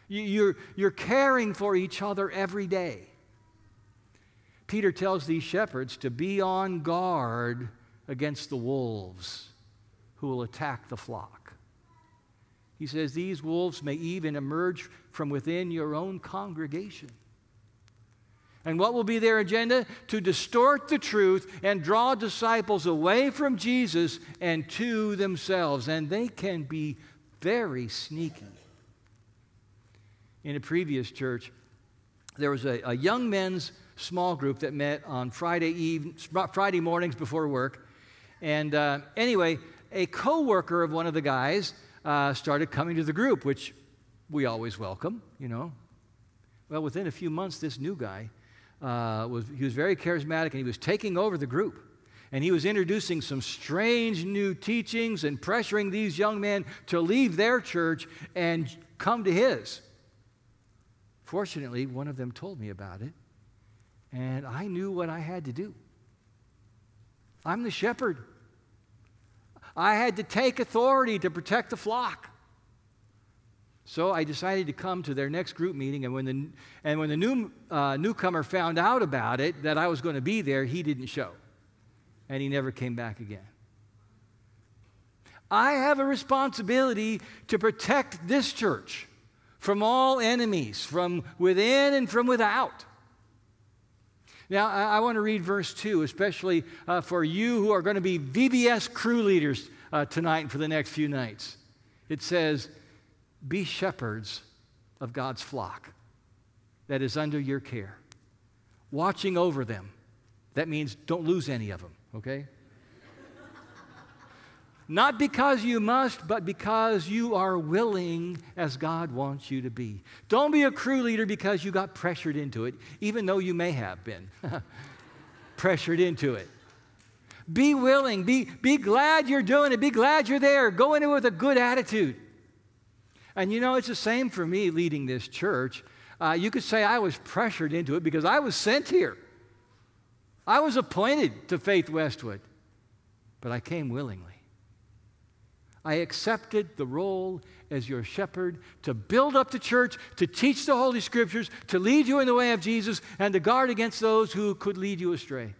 You, 0.07 0.21
you're, 0.21 0.57
you're 0.75 0.91
caring 0.91 1.53
for 1.53 1.75
each 1.75 2.01
other 2.01 2.29
every 2.31 2.67
day. 2.67 3.01
Peter 4.67 4.91
tells 4.91 5.25
these 5.25 5.43
shepherds 5.43 5.97
to 5.97 6.09
be 6.09 6.41
on 6.41 6.81
guard 6.81 7.69
against 8.07 8.49
the 8.49 8.57
wolves 8.57 9.47
who 10.17 10.27
will 10.27 10.43
attack 10.43 10.89
the 10.89 10.97
flock. 10.97 11.53
He 12.77 12.87
says 12.87 13.13
these 13.13 13.43
wolves 13.43 13.83
may 13.83 13.95
even 13.95 14.35
emerge 14.35 14.89
from 15.09 15.29
within 15.29 15.71
your 15.71 15.95
own 15.95 16.19
congregation. 16.19 17.09
And 18.65 18.77
what 18.77 18.93
will 18.93 19.03
be 19.03 19.19
their 19.19 19.39
agenda? 19.39 19.85
To 20.07 20.19
distort 20.19 20.89
the 20.89 20.99
truth 20.99 21.59
and 21.63 21.81
draw 21.81 22.15
disciples 22.15 22.85
away 22.85 23.29
from 23.29 23.57
Jesus 23.57 24.19
and 24.41 24.69
to 24.71 25.15
themselves. 25.15 25.87
And 25.87 26.09
they 26.09 26.27
can 26.27 26.63
be 26.63 26.97
very 27.41 27.87
sneaky. 27.87 28.45
In 30.43 30.55
a 30.55 30.59
previous 30.59 31.09
church, 31.09 31.51
there 32.37 32.51
was 32.51 32.65
a, 32.65 32.81
a 32.83 32.93
young 32.93 33.29
men's 33.29 33.71
small 33.95 34.35
group 34.35 34.59
that 34.59 34.73
met 34.73 35.03
on 35.05 35.31
Friday, 35.31 35.71
eve, 35.71 36.29
Friday 36.53 36.79
mornings 36.79 37.15
before 37.15 37.47
work. 37.47 37.87
And 38.41 38.73
uh, 38.75 38.99
anyway, 39.17 39.59
a 39.91 40.05
co 40.05 40.41
worker 40.41 40.83
of 40.83 40.91
one 40.91 41.07
of 41.07 41.13
the 41.13 41.21
guys 41.21 41.73
uh, 42.05 42.33
started 42.33 42.71
coming 42.71 42.95
to 42.97 43.03
the 43.03 43.13
group, 43.13 43.45
which 43.45 43.73
we 44.29 44.45
always 44.45 44.77
welcome, 44.77 45.21
you 45.39 45.47
know. 45.47 45.71
Well, 46.69 46.81
within 46.81 47.07
a 47.07 47.11
few 47.11 47.29
months, 47.29 47.59
this 47.59 47.79
new 47.79 47.95
guy 47.95 48.29
uh, 48.81 49.27
was, 49.29 49.45
he 49.57 49.63
was 49.63 49.73
very 49.73 49.95
charismatic 49.95 50.51
and 50.51 50.55
he 50.55 50.63
was 50.63 50.77
taking 50.77 51.17
over 51.17 51.37
the 51.37 51.47
group. 51.47 51.85
And 52.31 52.43
he 52.43 52.51
was 52.51 52.63
introducing 52.65 53.21
some 53.21 53.41
strange 53.41 54.23
new 54.23 54.53
teachings 54.53 55.23
and 55.23 55.41
pressuring 55.41 55.91
these 55.91 56.17
young 56.17 56.39
men 56.39 56.65
to 56.87 56.99
leave 56.99 57.35
their 57.35 57.59
church 57.59 58.07
and 58.35 58.69
come 58.99 59.23
to 59.23 59.31
his. 59.31 59.81
Fortunately, 61.23 61.87
one 61.87 62.07
of 62.07 62.17
them 62.17 62.31
told 62.31 62.59
me 62.59 62.69
about 62.69 63.01
it, 63.01 63.13
and 64.11 64.45
I 64.45 64.67
knew 64.67 64.91
what 64.91 65.09
I 65.09 65.19
had 65.19 65.45
to 65.45 65.53
do. 65.53 65.73
I'm 67.45 67.63
the 67.63 67.71
shepherd. 67.71 68.17
I 69.75 69.95
had 69.95 70.17
to 70.17 70.23
take 70.23 70.59
authority 70.59 71.19
to 71.19 71.29
protect 71.29 71.69
the 71.69 71.77
flock. 71.77 72.28
So 73.89 74.11
I 74.11 74.23
decided 74.23 74.67
to 74.67 74.73
come 74.73 75.01
to 75.01 75.15
their 75.15 75.31
next 75.31 75.53
group 75.53 75.75
meeting, 75.75 76.05
and 76.05 76.13
when 76.13 76.25
the, 76.25 76.47
and 76.83 76.99
when 76.99 77.09
the 77.09 77.17
new, 77.17 77.51
uh, 77.71 77.97
newcomer 77.97 78.43
found 78.43 78.77
out 78.77 79.01
about 79.01 79.41
it, 79.41 79.63
that 79.63 79.79
I 79.79 79.87
was 79.87 79.99
going 79.99 80.13
to 80.13 80.21
be 80.21 80.41
there, 80.41 80.63
he 80.63 80.83
didn't 80.83 81.07
show. 81.07 81.31
And 82.29 82.39
he 82.39 82.49
never 82.49 82.69
came 82.69 82.93
back 82.93 83.19
again. 83.19 83.47
I 85.49 85.71
have 85.71 85.97
a 85.97 86.05
responsibility 86.05 87.19
to 87.47 87.57
protect 87.57 88.27
this 88.27 88.53
church 88.53 89.07
from 89.57 89.81
all 89.81 90.19
enemies, 90.19 90.85
from 90.85 91.23
within 91.39 91.95
and 91.95 92.07
from 92.07 92.27
without. 92.27 92.85
Now, 94.51 94.67
I, 94.67 94.83
I 94.83 94.99
want 94.99 95.15
to 95.15 95.21
read 95.21 95.41
verse 95.41 95.73
2, 95.73 96.03
especially 96.03 96.63
uh, 96.87 97.01
for 97.01 97.23
you 97.23 97.57
who 97.57 97.71
are 97.71 97.81
going 97.81 97.95
to 97.95 98.01
be 98.01 98.19
VBS 98.19 98.93
crew 98.93 99.23
leaders 99.23 99.67
uh, 99.91 100.05
tonight 100.05 100.41
and 100.41 100.51
for 100.51 100.59
the 100.59 100.67
next 100.67 100.91
few 100.91 101.07
nights. 101.07 101.57
It 102.07 102.21
says, 102.21 102.69
be 103.47 103.63
shepherds 103.63 104.41
of 104.99 105.13
God's 105.13 105.41
flock 105.41 105.93
that 106.87 107.01
is 107.01 107.15
under 107.15 107.39
your 107.39 107.59
care, 107.59 107.97
watching 108.91 109.37
over 109.37 109.63
them. 109.63 109.91
That 110.55 110.67
means 110.67 110.95
don't 111.05 111.23
lose 111.23 111.47
any 111.47 111.69
of 111.69 111.81
them, 111.81 111.91
okay? 112.15 112.47
Not 114.87 115.19
because 115.19 115.63
you 115.63 115.79
must, 115.79 116.27
but 116.27 116.45
because 116.45 117.07
you 117.07 117.35
are 117.35 117.57
willing 117.57 118.41
as 118.57 118.75
God 118.75 119.11
wants 119.11 119.51
you 119.51 119.61
to 119.61 119.69
be. 119.69 120.01
Don't 120.27 120.51
be 120.51 120.63
a 120.63 120.71
crew 120.71 121.03
leader 121.03 121.25
because 121.25 121.63
you 121.63 121.71
got 121.71 121.93
pressured 121.93 122.35
into 122.35 122.65
it, 122.65 122.73
even 122.99 123.25
though 123.25 123.37
you 123.37 123.53
may 123.53 123.71
have 123.71 124.03
been 124.03 124.29
pressured 125.57 125.99
into 125.99 126.33
it. 126.33 126.47
Be 127.51 127.73
willing, 127.73 128.23
be, 128.23 128.45
be 128.45 128.77
glad 128.77 129.27
you're 129.27 129.41
doing 129.41 129.71
it, 129.71 129.79
be 129.79 129.89
glad 129.91 130.27
you're 130.27 130.39
there. 130.39 130.69
Go 130.71 130.95
in 130.95 131.03
it 131.03 131.07
with 131.07 131.25
a 131.25 131.31
good 131.31 131.57
attitude. 131.57 132.15
And 133.39 133.53
you 133.53 133.61
know, 133.61 133.75
it's 133.75 133.87
the 133.87 133.95
same 133.95 134.29
for 134.29 134.45
me 134.45 134.69
leading 134.69 135.05
this 135.05 135.25
church. 135.25 135.81
Uh, 136.19 136.35
you 136.37 136.51
could 136.51 136.63
say 136.63 136.83
I 136.83 136.99
was 136.99 137.17
pressured 137.23 137.71
into 137.71 137.95
it 137.95 138.03
because 138.03 138.25
I 138.25 138.39
was 138.39 138.53
sent 138.53 138.89
here. 138.89 139.17
I 140.45 140.59
was 140.59 140.75
appointed 140.75 141.47
to 141.47 141.57
Faith 141.57 141.89
Westwood, 141.89 142.41
but 143.39 143.53
I 143.53 143.61
came 143.61 143.87
willingly. 143.87 144.33
I 145.85 145.95
accepted 145.95 146.75
the 146.75 146.85
role 146.85 147.41
as 147.71 147.87
your 147.87 148.03
shepherd 148.03 148.59
to 148.81 148.93
build 148.93 149.37
up 149.37 149.51
the 149.51 149.59
church, 149.59 149.97
to 150.17 150.27
teach 150.27 150.65
the 150.65 150.75
Holy 150.75 150.99
Scriptures, 150.99 151.49
to 151.67 151.79
lead 151.79 152.07
you 152.07 152.19
in 152.19 152.27
the 152.27 152.33
way 152.33 152.51
of 152.51 152.59
Jesus, 152.59 152.99
and 153.19 153.31
to 153.33 153.39
guard 153.39 153.69
against 153.69 154.01
those 154.01 154.33
who 154.33 154.53
could 154.53 154.77
lead 154.77 154.99
you 154.99 155.13
astray. 155.13 155.53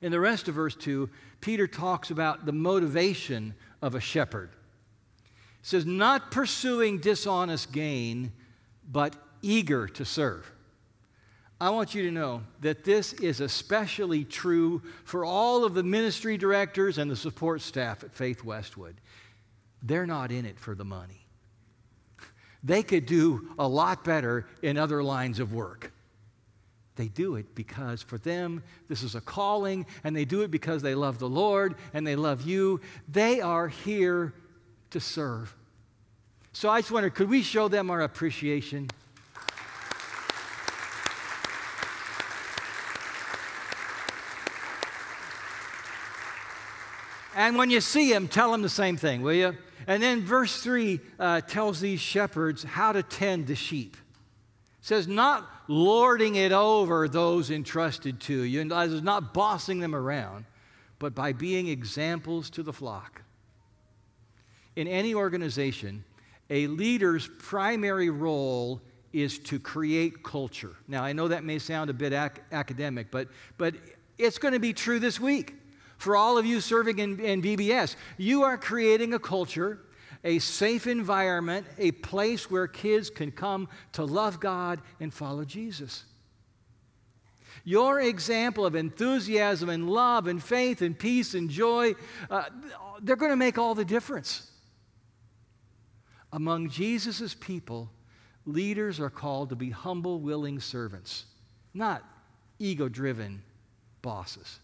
In 0.00 0.10
the 0.10 0.18
rest 0.18 0.48
of 0.48 0.56
verse 0.56 0.74
2, 0.74 1.08
Peter 1.40 1.68
talks 1.68 2.10
about 2.10 2.44
the 2.44 2.52
motivation 2.52 3.54
of 3.80 3.94
a 3.94 4.00
shepherd. 4.00 4.50
It 5.62 5.66
says, 5.68 5.86
not 5.86 6.30
pursuing 6.30 6.98
dishonest 6.98 7.72
gain, 7.72 8.32
but 8.90 9.14
eager 9.42 9.86
to 9.88 10.04
serve. 10.04 10.50
I 11.60 11.70
want 11.70 11.94
you 11.94 12.02
to 12.02 12.10
know 12.10 12.42
that 12.60 12.82
this 12.82 13.12
is 13.12 13.40
especially 13.40 14.24
true 14.24 14.82
for 15.04 15.24
all 15.24 15.64
of 15.64 15.74
the 15.74 15.84
ministry 15.84 16.36
directors 16.36 16.98
and 16.98 17.08
the 17.08 17.14
support 17.14 17.60
staff 17.60 18.02
at 18.02 18.12
Faith 18.12 18.42
Westwood. 18.42 18.96
they're 19.84 20.06
not 20.06 20.32
in 20.32 20.46
it 20.46 20.58
for 20.58 20.74
the 20.74 20.84
money. 20.84 21.26
They 22.64 22.82
could 22.82 23.06
do 23.06 23.48
a 23.58 23.66
lot 23.66 24.04
better 24.04 24.46
in 24.62 24.76
other 24.76 25.02
lines 25.02 25.40
of 25.40 25.52
work. 25.52 25.92
They 26.96 27.08
do 27.08 27.36
it 27.36 27.54
because 27.54 28.02
for 28.02 28.18
them, 28.18 28.62
this 28.88 29.02
is 29.02 29.14
a 29.14 29.20
calling, 29.20 29.86
and 30.04 30.14
they 30.14 30.24
do 30.24 30.42
it 30.42 30.50
because 30.50 30.82
they 30.82 30.94
love 30.94 31.18
the 31.18 31.28
Lord 31.28 31.76
and 31.94 32.06
they 32.06 32.16
love 32.16 32.42
you. 32.42 32.80
They 33.08 33.40
are 33.40 33.68
here 33.68 34.34
to 34.92 35.00
serve. 35.00 35.54
So 36.52 36.68
I 36.68 36.80
just 36.80 36.92
wonder 36.92 37.10
could 37.10 37.28
we 37.28 37.42
show 37.42 37.68
them 37.68 37.90
our 37.90 38.00
appreciation? 38.00 38.88
And 47.34 47.56
when 47.56 47.70
you 47.70 47.80
see 47.80 48.12
them, 48.12 48.28
tell 48.28 48.52
them 48.52 48.62
the 48.62 48.68
same 48.68 48.96
thing, 48.96 49.22
will 49.22 49.32
you? 49.32 49.56
And 49.86 50.02
then 50.02 50.20
verse 50.20 50.62
3 50.62 51.00
uh, 51.18 51.40
tells 51.40 51.80
these 51.80 52.00
shepherds 52.00 52.62
how 52.62 52.92
to 52.92 53.02
tend 53.02 53.46
the 53.46 53.54
sheep. 53.54 53.96
It 54.80 54.86
says, 54.86 55.08
not 55.08 55.48
lording 55.66 56.34
it 56.34 56.52
over 56.52 57.08
those 57.08 57.50
entrusted 57.50 58.20
to 58.20 58.42
you, 58.42 58.60
and 58.60 58.70
not 59.02 59.32
bossing 59.32 59.80
them 59.80 59.94
around, 59.94 60.44
but 60.98 61.14
by 61.14 61.32
being 61.32 61.68
examples 61.68 62.50
to 62.50 62.62
the 62.62 62.72
flock. 62.72 63.22
In 64.76 64.88
any 64.88 65.14
organization, 65.14 66.04
a 66.50 66.66
leader's 66.66 67.28
primary 67.38 68.10
role 68.10 68.80
is 69.12 69.38
to 69.38 69.58
create 69.58 70.22
culture. 70.22 70.74
Now, 70.88 71.04
I 71.04 71.12
know 71.12 71.28
that 71.28 71.44
may 71.44 71.58
sound 71.58 71.90
a 71.90 71.92
bit 71.92 72.12
ac- 72.12 72.42
academic, 72.50 73.10
but, 73.10 73.28
but 73.58 73.74
it's 74.18 74.38
going 74.38 74.54
to 74.54 74.60
be 74.60 74.72
true 74.72 74.98
this 74.98 75.20
week. 75.20 75.54
For 75.98 76.16
all 76.16 76.38
of 76.38 76.46
you 76.46 76.60
serving 76.60 76.98
in, 76.98 77.20
in 77.20 77.42
VBS, 77.42 77.96
you 78.16 78.42
are 78.42 78.56
creating 78.56 79.14
a 79.14 79.18
culture, 79.18 79.80
a 80.24 80.38
safe 80.38 80.86
environment, 80.86 81.66
a 81.78 81.92
place 81.92 82.50
where 82.50 82.66
kids 82.66 83.10
can 83.10 83.30
come 83.30 83.68
to 83.92 84.04
love 84.04 84.40
God 84.40 84.80
and 84.98 85.12
follow 85.12 85.44
Jesus. 85.44 86.04
Your 87.64 88.00
example 88.00 88.66
of 88.66 88.74
enthusiasm 88.74 89.68
and 89.68 89.88
love 89.88 90.26
and 90.26 90.42
faith 90.42 90.82
and 90.82 90.98
peace 90.98 91.34
and 91.34 91.48
joy, 91.48 91.94
uh, 92.30 92.44
they're 93.00 93.14
going 93.14 93.30
to 93.30 93.36
make 93.36 93.58
all 93.58 93.74
the 93.74 93.84
difference. 93.84 94.50
Among 96.32 96.70
Jesus' 96.70 97.34
people, 97.34 97.90
leaders 98.46 98.98
are 99.00 99.10
called 99.10 99.50
to 99.50 99.56
be 99.56 99.70
humble, 99.70 100.20
willing 100.20 100.60
servants, 100.60 101.26
not 101.74 102.02
ego 102.58 102.88
driven 102.88 103.42
bosses. 104.00 104.58